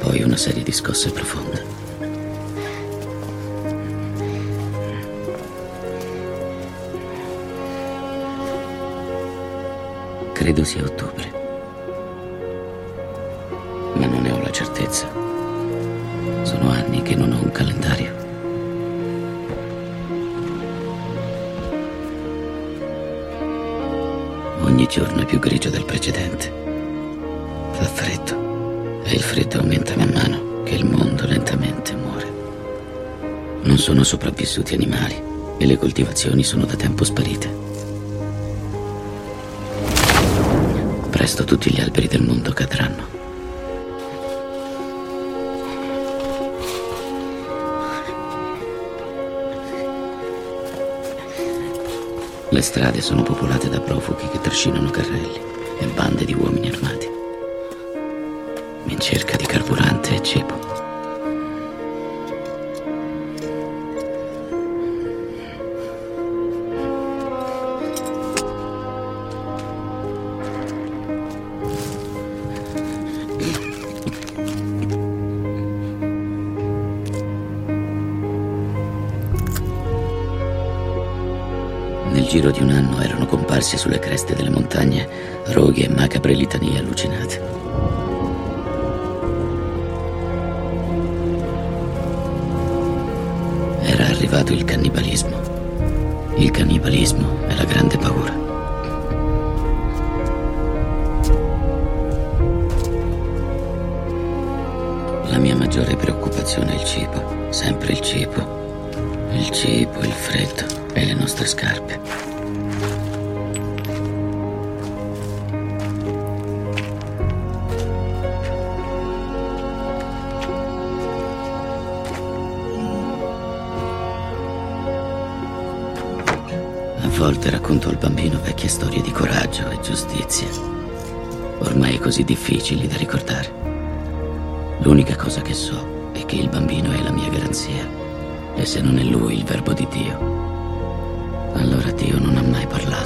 [0.01, 1.65] Poi una serie di scosse profonde.
[10.33, 11.33] Credo sia ottobre.
[13.95, 15.09] Ma non ne ho la certezza.
[16.43, 18.13] Sono anni che non ho un calendario.
[24.61, 26.64] Ogni giorno è più grigio del precedente.
[27.77, 32.33] Fa freddo e il freddo aumenta man mano che il mondo lentamente muore.
[33.63, 35.21] Non sono sopravvissuti animali
[35.59, 37.63] e le coltivazioni sono da tempo sparite.
[41.11, 43.13] Presto tutti gli alberi del mondo cadranno.
[52.51, 55.41] Le strade sono popolate da profughi che trascinano carrelli
[55.81, 57.04] e bande di uomini armati.
[59.05, 60.55] Cerca di carburante e cibo.
[82.11, 85.07] Nel giro di un anno erano comparsi sulle creste delle montagne
[85.49, 87.64] roghi e macabre litanie allucinate.
[94.45, 95.41] Arrivato il cannibalismo.
[96.37, 98.33] Il cannibalismo è la grande paura.
[105.31, 108.93] La mia maggiore preoccupazione è il cibo, sempre il cibo.
[109.33, 112.34] Il cibo, il freddo e le nostre scarpe.
[127.25, 130.47] Volte racconto al bambino vecchie storie di coraggio e giustizia,
[131.61, 133.51] ormai così difficili da ricordare.
[134.81, 137.89] L'unica cosa che so è che il bambino è la mia garanzia
[138.55, 140.19] e se non è lui il verbo di Dio,
[141.55, 143.04] allora Dio non ha mai parlato.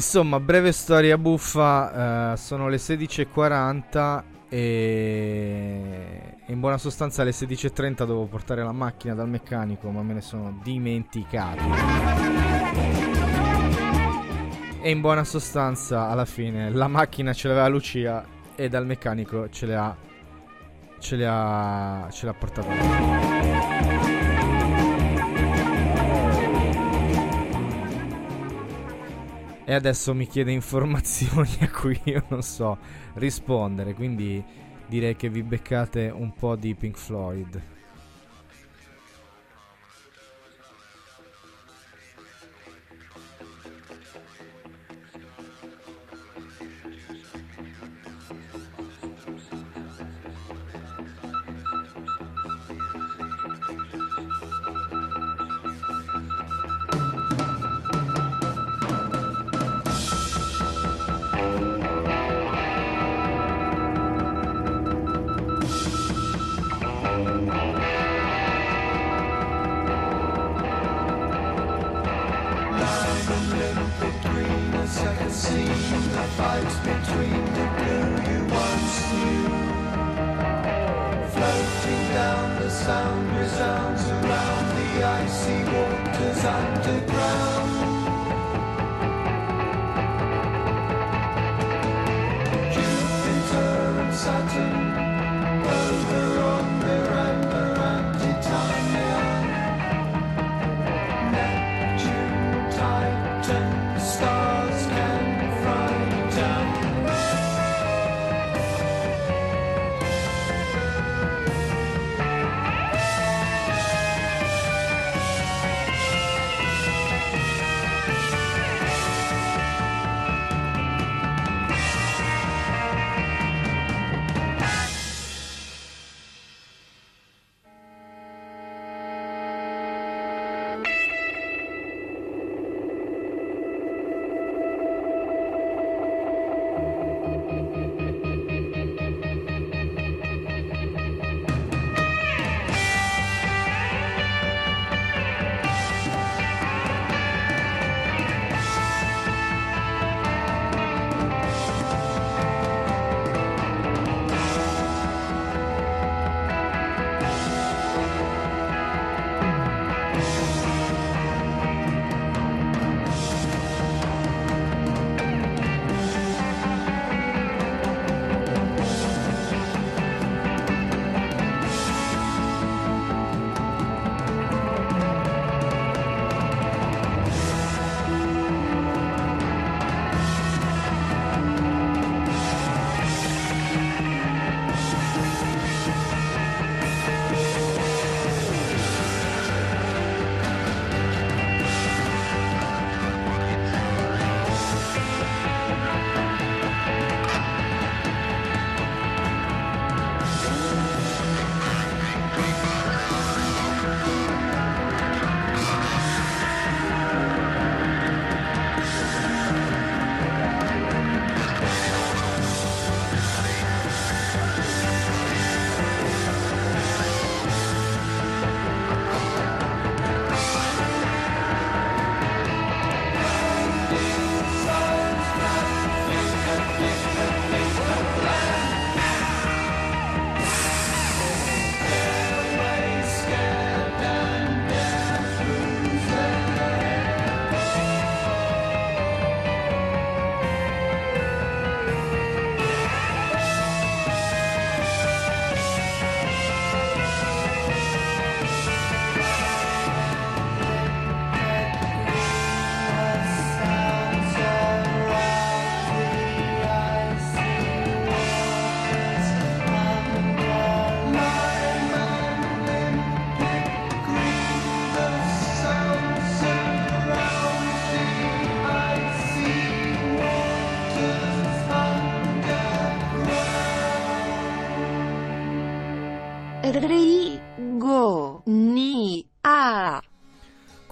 [0.00, 8.24] Insomma, breve storia buffa, eh, sono le 16.40 e in buona sostanza alle 16.30 dovevo
[8.24, 11.62] portare la macchina dal meccanico, ma me ne sono dimenticato.
[14.80, 18.24] E in buona sostanza, alla fine, la macchina ce l'aveva Lucia
[18.56, 19.94] e dal meccanico ce le ha
[20.98, 22.34] ce le ha ce le ha
[29.70, 32.76] E adesso mi chiede informazioni a cui io non so
[33.14, 34.42] rispondere, quindi
[34.88, 37.62] direi che vi beccate un po' di Pink Floyd.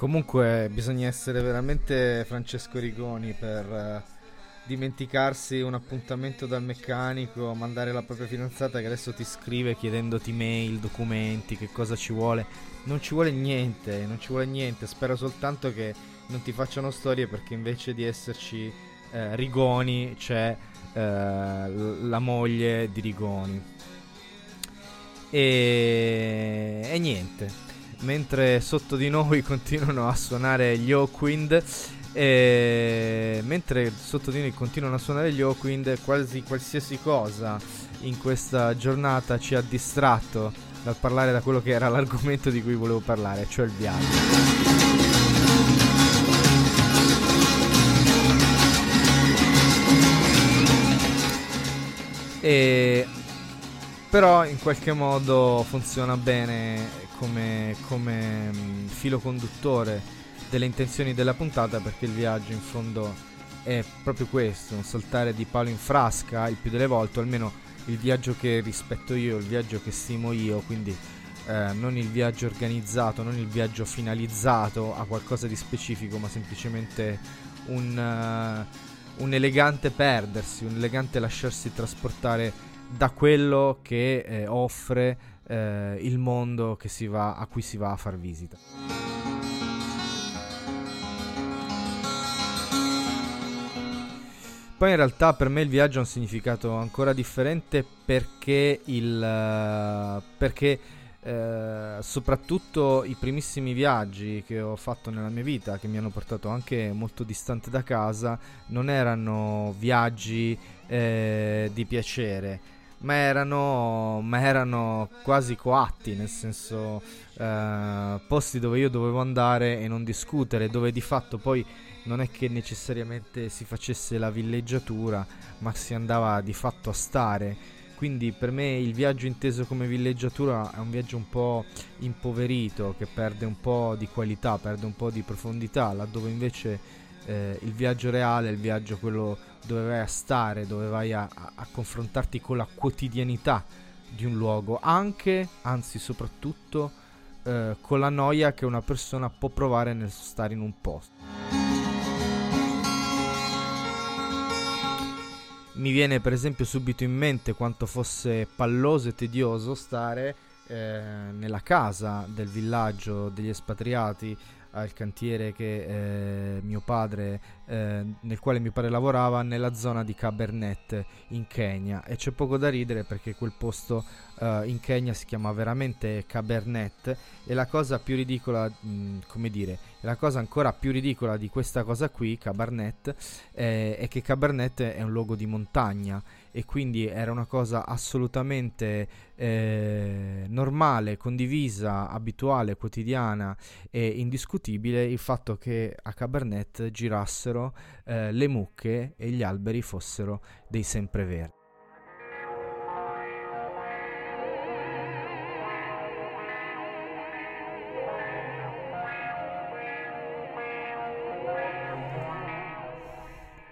[0.09, 4.02] Comunque bisogna essere veramente Francesco Rigoni per eh,
[4.64, 10.78] dimenticarsi un appuntamento dal meccanico, mandare la propria fidanzata che adesso ti scrive chiedendoti mail,
[10.78, 12.46] documenti, che cosa ci vuole.
[12.84, 15.94] Non ci vuole niente, non ci vuole niente, spero soltanto che
[16.28, 18.72] non ti facciano storie perché invece di esserci
[19.12, 20.56] eh, Rigoni c'è
[20.94, 23.62] eh, la moglie di Rigoni.
[25.28, 27.68] E, e niente,
[28.01, 31.62] mentre sotto di noi continuano a suonare gli Hawkwind,
[32.12, 37.59] E mentre sotto di noi continuano a suonare gli Hawkwind, quasi qualsiasi cosa
[38.01, 42.74] in questa giornata ci ha distratto dal parlare da quello che era l'argomento di cui
[42.74, 44.07] volevo parlare, cioè il viaggio.
[52.40, 53.07] E
[54.09, 60.01] però in qualche modo funziona bene come, come mm, filo conduttore
[60.49, 63.14] delle intenzioni della puntata perché il viaggio in fondo
[63.62, 67.53] è proprio questo, un saltare di palo in frasca il più delle volte, almeno
[67.87, 70.97] il viaggio che rispetto io, il viaggio che stimo io, quindi
[71.47, 77.19] eh, non il viaggio organizzato, non il viaggio finalizzato a qualcosa di specifico, ma semplicemente
[77.66, 85.99] un, eh, un elegante perdersi, un elegante lasciarsi trasportare da quello che eh, offre eh,
[86.01, 86.78] il mondo
[87.09, 88.57] va, a cui si va a far visita.
[94.76, 100.22] Poi in realtà per me il viaggio ha un significato ancora differente perché il eh,
[100.38, 100.78] perché
[101.20, 106.49] eh, soprattutto i primissimi viaggi che ho fatto nella mia vita, che mi hanno portato
[106.49, 112.61] anche molto distante da casa, non erano viaggi eh, di piacere,
[113.01, 117.03] ma erano, ma erano quasi coatti, nel senso
[117.34, 121.64] eh, posti dove io dovevo andare e non discutere, dove di fatto poi
[122.05, 125.24] non è che necessariamente si facesse la villeggiatura,
[125.59, 127.76] ma si andava di fatto a stare.
[127.94, 131.64] Quindi per me il viaggio inteso come villeggiatura è un viaggio un po'
[131.99, 136.78] impoverito, che perde un po' di qualità, perde un po' di profondità, laddove invece
[137.26, 139.36] eh, il viaggio reale, il viaggio quello
[139.69, 143.62] dove vai a stare, dove vai a, a, confrontarti con la quotidianità
[144.09, 146.91] di un luogo, anche, anzi soprattutto,
[147.43, 151.12] eh, con la noia che una persona può provare nel stare in un posto.
[155.75, 160.35] Mi viene per esempio subito in mente quanto fosse palloso e tedioso stare
[160.66, 161.01] eh,
[161.31, 164.37] nella casa del villaggio degli espatriati
[164.79, 170.14] al cantiere che eh, mio padre, eh, nel quale mio padre lavorava nella zona di
[170.14, 172.05] Cabernet in Kenya.
[172.05, 174.05] E c'è poco da ridere perché quel posto
[174.41, 177.16] eh, in Kenya si chiama veramente Cabernet.
[177.45, 181.83] E la cosa più ridicola, mh, come dire, la cosa ancora più ridicola di questa
[181.83, 183.14] cosa qui, Cabernet,
[183.53, 186.22] eh, è che Cabernet è un luogo di montagna
[186.59, 193.56] e quindi era una cosa assolutamente eh, normale, condivisa, abituale, quotidiana
[193.90, 200.42] e indiscutibile il fatto che a Cabernet girassero eh, le mucche e gli alberi fossero
[200.68, 201.57] dei sempreverdi.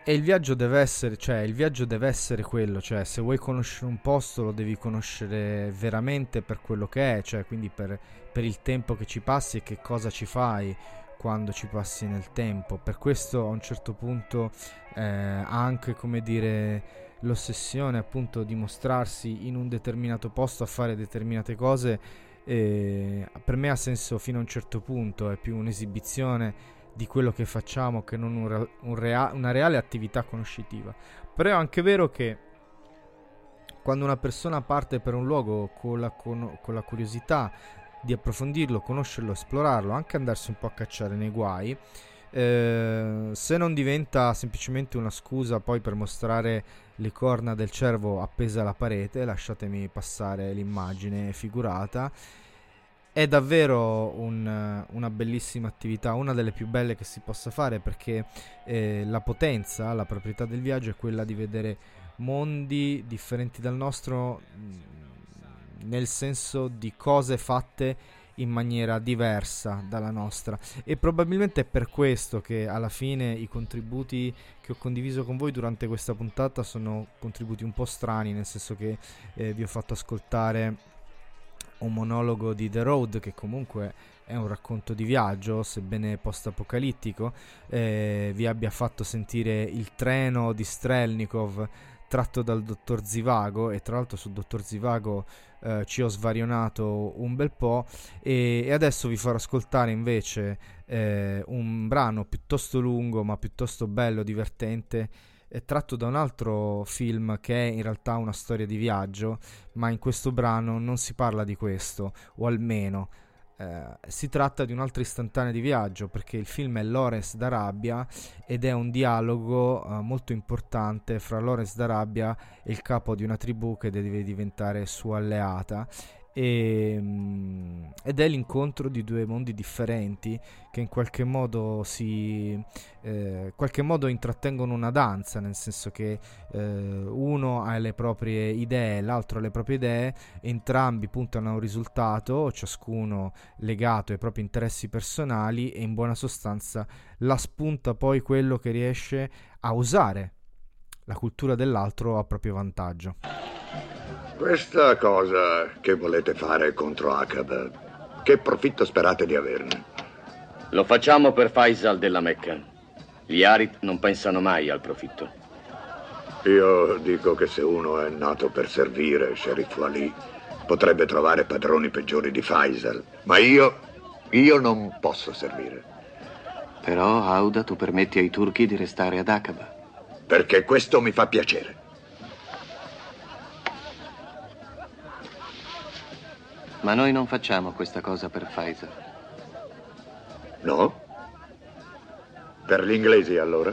[0.08, 3.86] E il viaggio deve essere, cioè, il viaggio deve essere quello, cioè, se vuoi conoscere
[3.86, 7.98] un posto lo devi conoscere veramente per quello che è, cioè, quindi per,
[8.30, 10.76] per il tempo che ci passi e che cosa ci fai
[11.18, 12.78] quando ci passi nel tempo.
[12.78, 14.52] Per questo a un certo punto
[14.94, 16.82] eh, anche, come dire,
[17.22, 21.98] l'ossessione appunto di mostrarsi in un determinato posto a fare determinate cose.
[22.44, 27.30] Eh, per me ha senso fino a un certo punto, è più un'esibizione di quello
[27.30, 30.94] che facciamo che non un un rea- una reale attività conoscitiva.
[31.34, 32.38] Però è anche vero che
[33.82, 37.52] quando una persona parte per un luogo con la, con- con la curiosità
[38.00, 41.76] di approfondirlo, conoscerlo, esplorarlo, anche andarsi un po' a cacciare nei guai,
[42.30, 46.64] eh, se non diventa semplicemente una scusa poi per mostrare
[46.96, 52.10] le corna del cervo appese alla parete, lasciatemi passare l'immagine figurata,
[53.16, 58.26] è davvero un, una bellissima attività, una delle più belle che si possa fare perché
[58.66, 61.78] eh, la potenza, la proprietà del viaggio è quella di vedere
[62.16, 64.42] mondi differenti dal nostro
[65.84, 67.96] nel senso di cose fatte
[68.34, 70.58] in maniera diversa dalla nostra.
[70.84, 75.52] E probabilmente è per questo che alla fine i contributi che ho condiviso con voi
[75.52, 78.98] durante questa puntata sono contributi un po' strani nel senso che
[79.32, 80.95] eh, vi ho fatto ascoltare
[81.78, 87.32] un monologo di The Road che comunque è un racconto di viaggio, sebbene post-apocalittico,
[87.68, 91.68] eh, vi abbia fatto sentire il treno di Strelnikov
[92.08, 93.70] tratto dal dottor Zivago.
[93.70, 95.24] E tra l'altro sul dottor Zivago
[95.60, 97.86] eh, ci ho svarionato un bel po'
[98.20, 104.22] e, e adesso vi farò ascoltare invece eh, un brano piuttosto lungo ma piuttosto bello,
[104.22, 105.08] divertente
[105.56, 109.38] è tratto da un altro film che è in realtà una storia di viaggio,
[109.74, 113.08] ma in questo brano non si parla di questo, o almeno
[113.58, 118.06] Eh, si tratta di un'altra istantanea di viaggio perché il film è Lawrence d'Arabia
[118.46, 123.38] ed è un dialogo eh, molto importante fra Lawrence d'Arabia e il capo di una
[123.38, 125.88] tribù che deve diventare sua alleata
[126.38, 130.38] e, mm, ed è l'incontro di due mondi differenti
[130.70, 132.62] che in qualche modo si
[133.00, 136.18] eh, qualche modo intrattengono una danza nel senso che
[136.52, 141.60] eh, uno ha le proprie idee l'altro ha le proprie idee entrambi puntano a un
[141.60, 146.86] risultato ciascuno legato ai propri interessi personali e in buona sostanza
[147.20, 149.30] la spunta poi quello che riesce
[149.60, 150.35] a usare
[151.06, 153.16] la cultura dell'altro a proprio vantaggio
[154.36, 159.84] Questa cosa che volete fare contro Akab, che profitto sperate di averne?
[160.70, 162.60] Lo facciamo per Faisal della Mecca.
[163.24, 165.30] Gli Arit non pensano mai al profitto.
[166.44, 170.12] Io dico che se uno è nato per servire Sheriff Ali,
[170.66, 173.02] potrebbe trovare padroni peggiori di Faisal.
[173.22, 173.78] Ma io,
[174.30, 175.82] io non posso servire.
[176.82, 179.75] Però, Auda, tu permetti ai turchi di restare ad Aqaba.
[180.26, 181.84] Perché questo mi fa piacere.
[186.80, 188.88] Ma noi non facciamo questa cosa per Faisal.
[190.62, 191.00] No?
[192.66, 193.72] Per gli inglesi allora?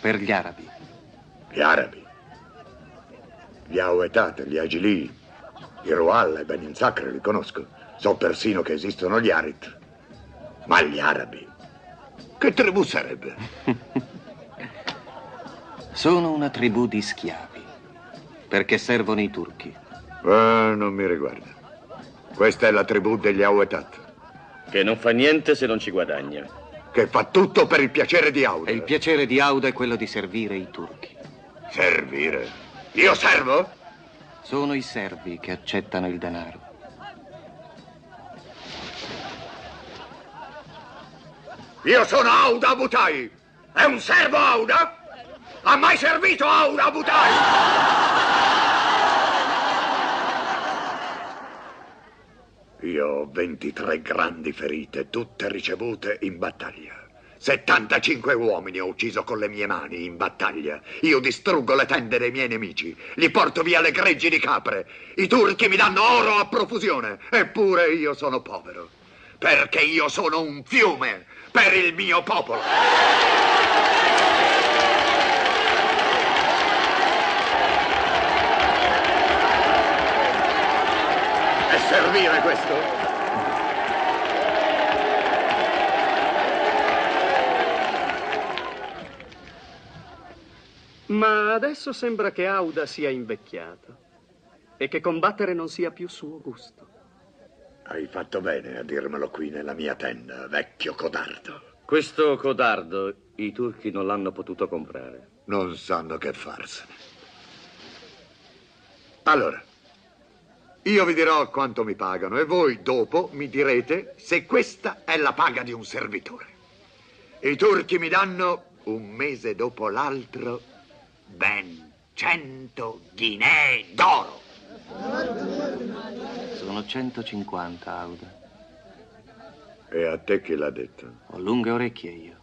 [0.00, 0.68] Per gli arabi.
[1.50, 2.06] Gli arabi?
[3.66, 5.18] Gli Auetat, gli Agili,
[5.82, 7.66] i Rual e Benin Sacre li conosco.
[7.96, 9.78] So persino che esistono gli Arit.
[10.66, 11.46] Ma gli arabi?
[12.38, 13.36] Che tribù sarebbe?
[16.00, 17.62] Sono una tribù di schiavi.
[18.48, 19.68] Perché servono i turchi.
[19.68, 21.44] Eh, non mi riguarda.
[22.34, 23.98] Questa è la tribù degli Auetat.
[24.70, 26.48] Che non fa niente se non ci guadagna.
[26.90, 28.70] Che fa tutto per il piacere di Auda.
[28.70, 31.14] E il piacere di Auda è quello di servire i turchi.
[31.68, 32.48] Servire?
[32.92, 33.70] Io servo?
[34.40, 36.60] Sono i servi che accettano il denaro.
[41.82, 43.30] Io sono Auda Abutai.
[43.74, 44.99] È un servo Auda?
[45.62, 47.32] Ha mai servito Auda Abutai?
[52.82, 56.94] Io ho 23 grandi ferite, tutte ricevute in battaglia.
[57.36, 60.80] 75 uomini ho ucciso con le mie mani in battaglia.
[61.00, 64.86] Io distruggo le tende dei miei nemici, li porto via le greggi di capre.
[65.16, 68.88] I turchi mi danno oro a profusione, eppure io sono povero.
[69.38, 72.60] Perché io sono un fiume per il mio popolo.
[81.70, 82.74] È servire questo?
[91.06, 94.08] Ma adesso sembra che Auda sia invecchiato
[94.76, 96.88] e che combattere non sia più suo gusto.
[97.84, 101.78] Hai fatto bene a dirmelo qui nella mia tenda, vecchio codardo.
[101.84, 105.28] Questo codardo i turchi non l'hanno potuto comprare.
[105.46, 106.92] Non sanno che farsene.
[109.24, 109.60] Allora,
[110.82, 115.34] io vi dirò quanto mi pagano e voi dopo mi direte se questa è la
[115.34, 116.46] paga di un servitore.
[117.40, 120.62] I turchi mi danno un mese dopo l'altro
[121.26, 124.40] ben cento ghinee d'oro.
[126.54, 128.38] Sono 150, Auda.
[129.90, 131.12] E a te chi l'ha detto?
[131.26, 132.36] Ho lunghe orecchie io.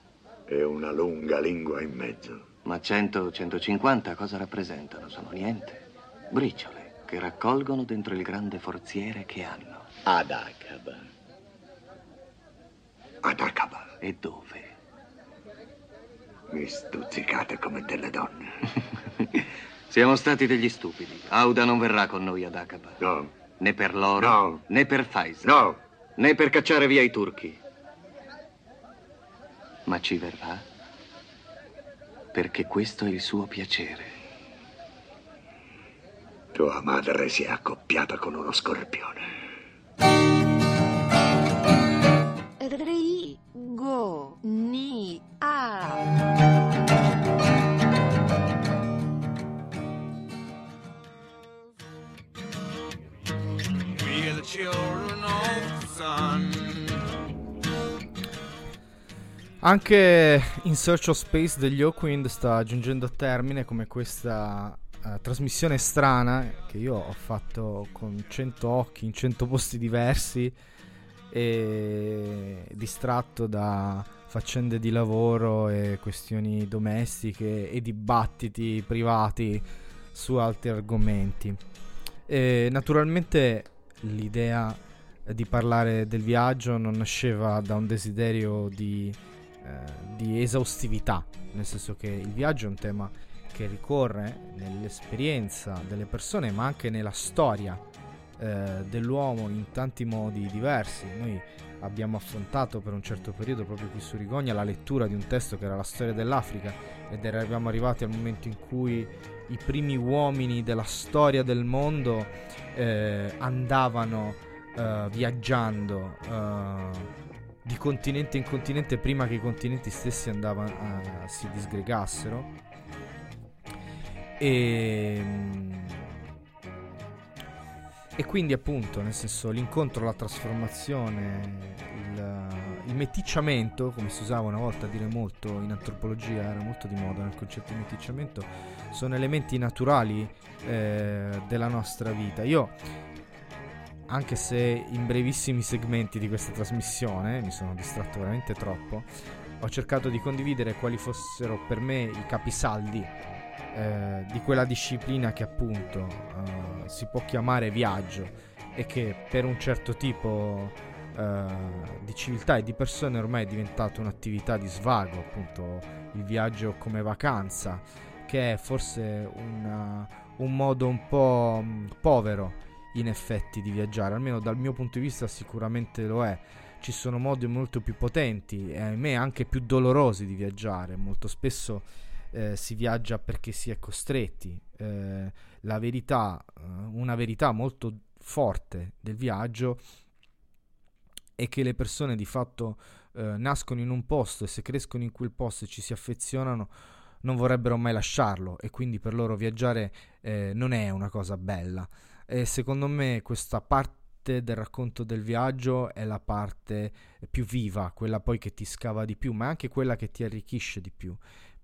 [0.45, 2.45] E una lunga lingua in mezzo.
[2.63, 5.09] Ma 100, 150 cosa rappresentano?
[5.09, 5.85] Sono niente.
[6.29, 6.76] Briciole
[7.07, 9.85] che raccolgono dentro il grande forziere che hanno.
[10.03, 10.97] Ad Aqaba.
[13.21, 13.97] Ad Aqaba.
[13.99, 14.75] E dove?
[16.51, 18.51] Mi stuzzicate come delle donne.
[19.87, 21.19] Siamo stati degli stupidi.
[21.29, 22.89] Auda non verrà con noi ad Aqaba.
[22.97, 23.31] No.
[23.59, 24.61] Né per l'oro, No.
[24.67, 25.45] né per Faisal.
[25.45, 25.77] No.
[26.15, 27.57] Né per cacciare via i turchi.
[29.85, 30.61] Ma ci verrà
[32.33, 34.03] perché questo è il suo piacere.
[36.57, 39.21] Tua madre si è accoppiata con uno scorpione.
[42.57, 45.93] Ri, go, ni, a.
[53.99, 56.85] We are the children of the sun.
[59.59, 64.75] Anche In Search of Space degli Hawkwind sta giungendo a termine come questa
[65.07, 70.51] eh, trasmissione strana che io ho fatto con 100 occhi in 100 posti diversi
[71.29, 79.61] e distratto da faccende di lavoro e questioni domestiche e dibattiti privati
[80.11, 81.55] su altri argomenti.
[82.25, 83.63] E naturalmente
[84.01, 84.75] l'idea
[85.23, 89.13] di parlare del viaggio non nasceva da un desiderio di,
[89.63, 93.09] eh, di esaustività, nel senso che il viaggio è un tema
[93.57, 97.75] che ricorre nell'esperienza delle persone, ma anche nella storia
[98.37, 101.07] eh, dell'uomo in tanti modi diversi.
[101.17, 101.41] Noi
[101.79, 105.57] abbiamo affrontato per un certo periodo proprio qui su Rigogna la lettura di un testo
[105.57, 106.71] che era la storia dell'Africa
[107.09, 109.05] ed eravamo arrivati al momento in cui
[109.47, 112.25] i primi uomini della storia del mondo
[112.75, 114.35] eh, andavano
[114.75, 117.25] eh, viaggiando eh,
[117.63, 122.66] di continente in continente prima che i continenti stessi andavano a, si disgregassero
[124.37, 125.57] e
[128.19, 132.47] e quindi appunto, nel senso, l'incontro, la trasformazione, il,
[132.87, 136.95] il, meticciamento, come si usava una volta a dire molto in antropologia, era molto di
[136.95, 138.43] moda nel concetto di meticciamento,
[138.89, 140.27] sono elementi naturali
[140.65, 142.41] eh, della nostra vita.
[142.41, 142.71] Io,
[144.07, 144.57] anche se
[144.89, 149.03] in brevissimi segmenti di questa trasmissione, mi sono distratto veramente troppo,
[149.59, 153.05] ho cercato di condividere quali fossero per me i capisaldi
[153.75, 158.29] eh, di quella disciplina che appunto eh, si può chiamare viaggio
[158.73, 160.71] e che per un certo tipo
[161.17, 161.45] eh,
[162.03, 165.79] di civiltà e di persone ormai è diventato un'attività di svago, appunto
[166.13, 167.81] il viaggio come vacanza,
[168.27, 171.63] che è forse una, un modo un po'
[171.99, 176.37] povero in effetti di viaggiare, almeno dal mio punto di vista sicuramente lo è.
[176.79, 181.81] Ci sono modi molto più potenti e ahimè anche più dolorosi di viaggiare, molto spesso
[182.31, 184.59] eh, si viaggia perché si è costretti.
[184.77, 189.79] Eh, la verità, eh, una verità molto forte del viaggio
[191.33, 192.77] è che le persone di fatto
[193.13, 196.69] eh, nascono in un posto e se crescono in quel posto e ci si affezionano
[197.21, 201.87] non vorrebbero mai lasciarlo e quindi per loro viaggiare eh, non è una cosa bella.
[202.25, 206.91] E secondo me questa parte del racconto del viaggio è la parte
[207.29, 210.81] più viva, quella poi che ti scava di più, ma anche quella che ti arricchisce
[210.81, 211.15] di più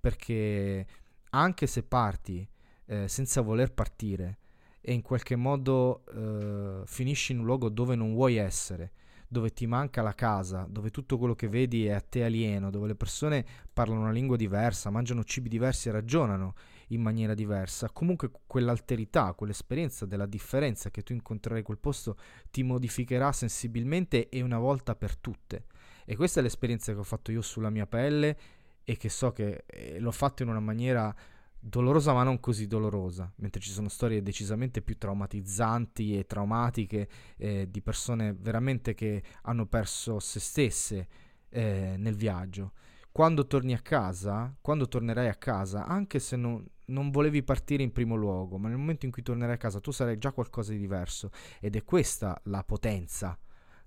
[0.03, 0.85] perché
[1.29, 2.45] anche se parti
[2.87, 4.39] eh, senza voler partire
[4.81, 8.91] e in qualche modo eh, finisci in un luogo dove non vuoi essere,
[9.29, 12.87] dove ti manca la casa, dove tutto quello che vedi è a te alieno, dove
[12.87, 16.55] le persone parlano una lingua diversa, mangiano cibi diversi e ragionano
[16.89, 22.17] in maniera diversa, comunque quell'alterità, quell'esperienza della differenza che tu incontrerai in quel posto
[22.51, 25.67] ti modificherà sensibilmente e una volta per tutte.
[26.03, 28.37] E questa è l'esperienza che ho fatto io sulla mia pelle
[28.84, 31.13] e che so che eh, l'ho fatto in una maniera
[31.65, 37.07] dolorosa ma non così dolorosa, mentre ci sono storie decisamente più traumatizzanti e traumatiche
[37.38, 41.07] eh, di persone veramente che hanno perso se stesse
[41.49, 42.73] eh, nel viaggio.
[43.11, 47.93] Quando torni a casa, quando tornerai a casa, anche se non, non volevi partire in
[47.93, 50.79] primo luogo, ma nel momento in cui tornerai a casa tu sarai già qualcosa di
[50.79, 51.31] diverso
[51.61, 53.38] ed è questa la potenza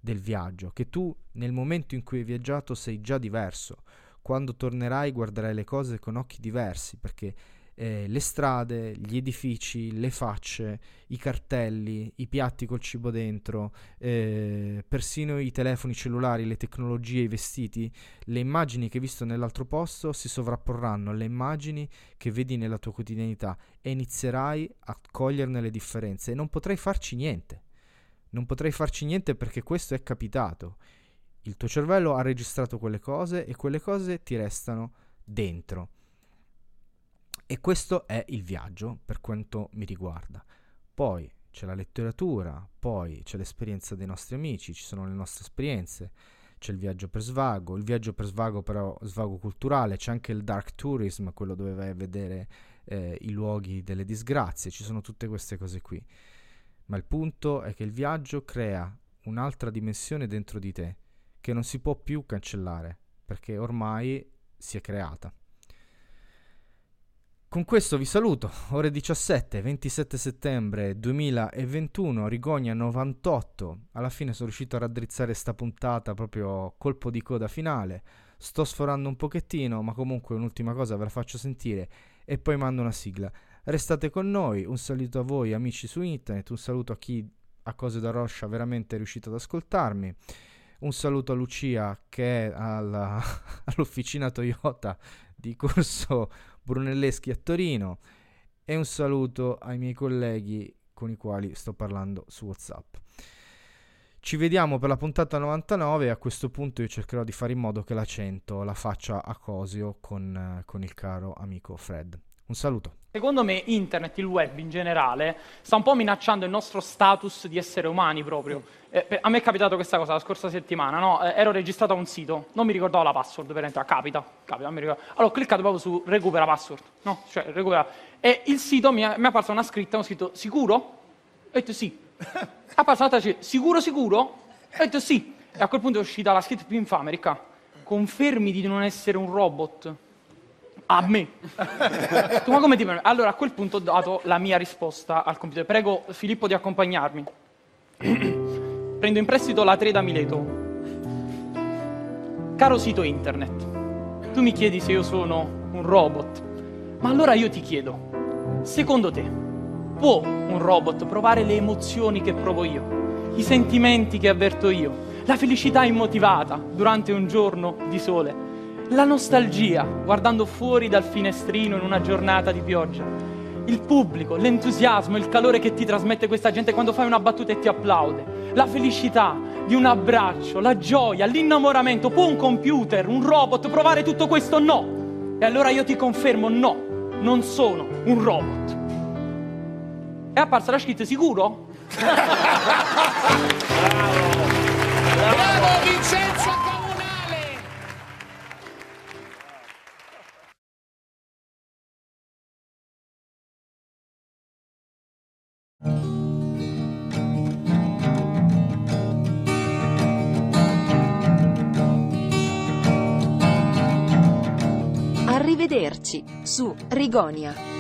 [0.01, 3.83] del viaggio, che tu nel momento in cui hai viaggiato sei già diverso
[4.27, 7.33] quando tornerai guarderai le cose con occhi diversi perché
[7.77, 14.85] eh, le strade, gli edifici, le facce, i cartelli, i piatti col cibo dentro, eh,
[14.89, 17.89] persino i telefoni cellulari, le tecnologie, i vestiti,
[18.25, 22.93] le immagini che hai visto nell'altro posto si sovrapporranno alle immagini che vedi nella tua
[22.93, 27.63] quotidianità e inizierai a coglierne le differenze e non potrai farci niente.
[28.31, 30.79] Non potrai farci niente perché questo è capitato.
[31.47, 34.93] Il tuo cervello ha registrato quelle cose e quelle cose ti restano
[35.23, 35.91] dentro.
[37.47, 40.45] E questo è il viaggio per quanto mi riguarda.
[40.93, 46.11] Poi c'è la letteratura, poi c'è l'esperienza dei nostri amici, ci sono le nostre esperienze,
[46.59, 50.43] c'è il viaggio per svago, il viaggio per svago però svago culturale, c'è anche il
[50.43, 52.49] dark tourism, quello dove vai a vedere
[52.87, 56.05] eh, i luoghi delle disgrazie, ci sono tutte queste cose qui.
[56.87, 58.93] Ma il punto è che il viaggio crea
[59.27, 60.97] un'altra dimensione dentro di te
[61.47, 65.33] che non si può più cancellare perché ormai si è creata.
[67.49, 74.75] Con questo vi saluto, ore 17, 27 settembre 2021, Rigogna 98, alla fine sono riuscito
[74.75, 78.03] a raddrizzare sta puntata proprio colpo di coda finale,
[78.39, 81.89] sto sforando un pochettino, ma comunque un'ultima cosa ve la faccio sentire
[82.25, 83.31] e poi mando una sigla.
[83.63, 87.25] Restate con noi, un saluto a voi amici su internet, un saluto a chi
[87.63, 90.13] a Cose da Roscia veramente è riuscito ad ascoltarmi.
[90.79, 93.23] Un saluto a Lucia che è alla,
[93.65, 94.99] all'officina Toyota
[95.35, 96.31] di Corso
[96.63, 97.99] Brunelleschi a Torino
[98.65, 102.97] e un saluto ai miei colleghi con i quali sto parlando su WhatsApp.
[104.19, 107.61] Ci vediamo per la puntata 99 e a questo punto io cercherò di fare in
[107.61, 112.19] modo che la 100 la faccia a Cosio con, con il caro amico Fred.
[112.47, 112.93] Un saluto.
[113.11, 117.59] Secondo me internet, il web in generale, sta un po' minacciando il nostro status di
[117.59, 118.63] essere umani proprio.
[118.91, 121.23] Eh, a me è capitato questa cosa la scorsa settimana, no?
[121.23, 124.69] Eh, ero registrato a un sito, non mi ricordavo la password per entrare, capita, capita,
[124.69, 125.01] ricordo.
[125.13, 127.23] Allora ho cliccato proprio su recupera password, no?
[127.31, 127.87] Cioè recupera.
[128.21, 130.75] E il sito mi è, mi è apparsa una scritta, ho scritto sicuro?
[130.75, 131.99] Ho detto sì.
[132.17, 134.19] È apparsa un'altra sicuro, sicuro?
[134.19, 135.35] Ho detto sì.
[135.53, 137.43] E a quel punto è uscita la scritta più infame, ricca.
[137.83, 139.95] Confermi di non essere un robot.
[140.87, 141.29] A me.
[142.47, 143.07] ma come ti permetti?
[143.07, 145.67] Allora a quel punto ho dato la mia risposta al computer.
[145.67, 147.25] Prego Filippo di accompagnarmi.
[148.99, 150.65] Prendo in prestito la 3 da Mileto.
[152.57, 156.43] Caro sito internet, tu mi chiedi se io sono un robot.
[157.01, 159.23] Ma allora io ti chiedo, secondo te,
[159.99, 164.91] può un robot provare le emozioni che provo io, i sentimenti che avverto io,
[165.25, 168.35] la felicità immotivata durante un giorno di sole,
[168.91, 173.05] la nostalgia guardando fuori dal finestrino in una giornata di pioggia,
[173.67, 177.59] il pubblico, l'entusiasmo, il calore che ti trasmette questa gente quando fai una battuta e
[177.59, 182.11] ti applaude, la felicità di un abbraccio, la gioia, l'innamoramento.
[182.11, 184.61] Può un computer, un robot provare tutto questo?
[184.61, 185.37] No.
[185.39, 186.77] E allora io ti confermo no,
[187.21, 188.77] non sono un robot.
[190.33, 191.67] È apparsa la scritta sicuro?
[216.45, 217.76] Su Rigonia.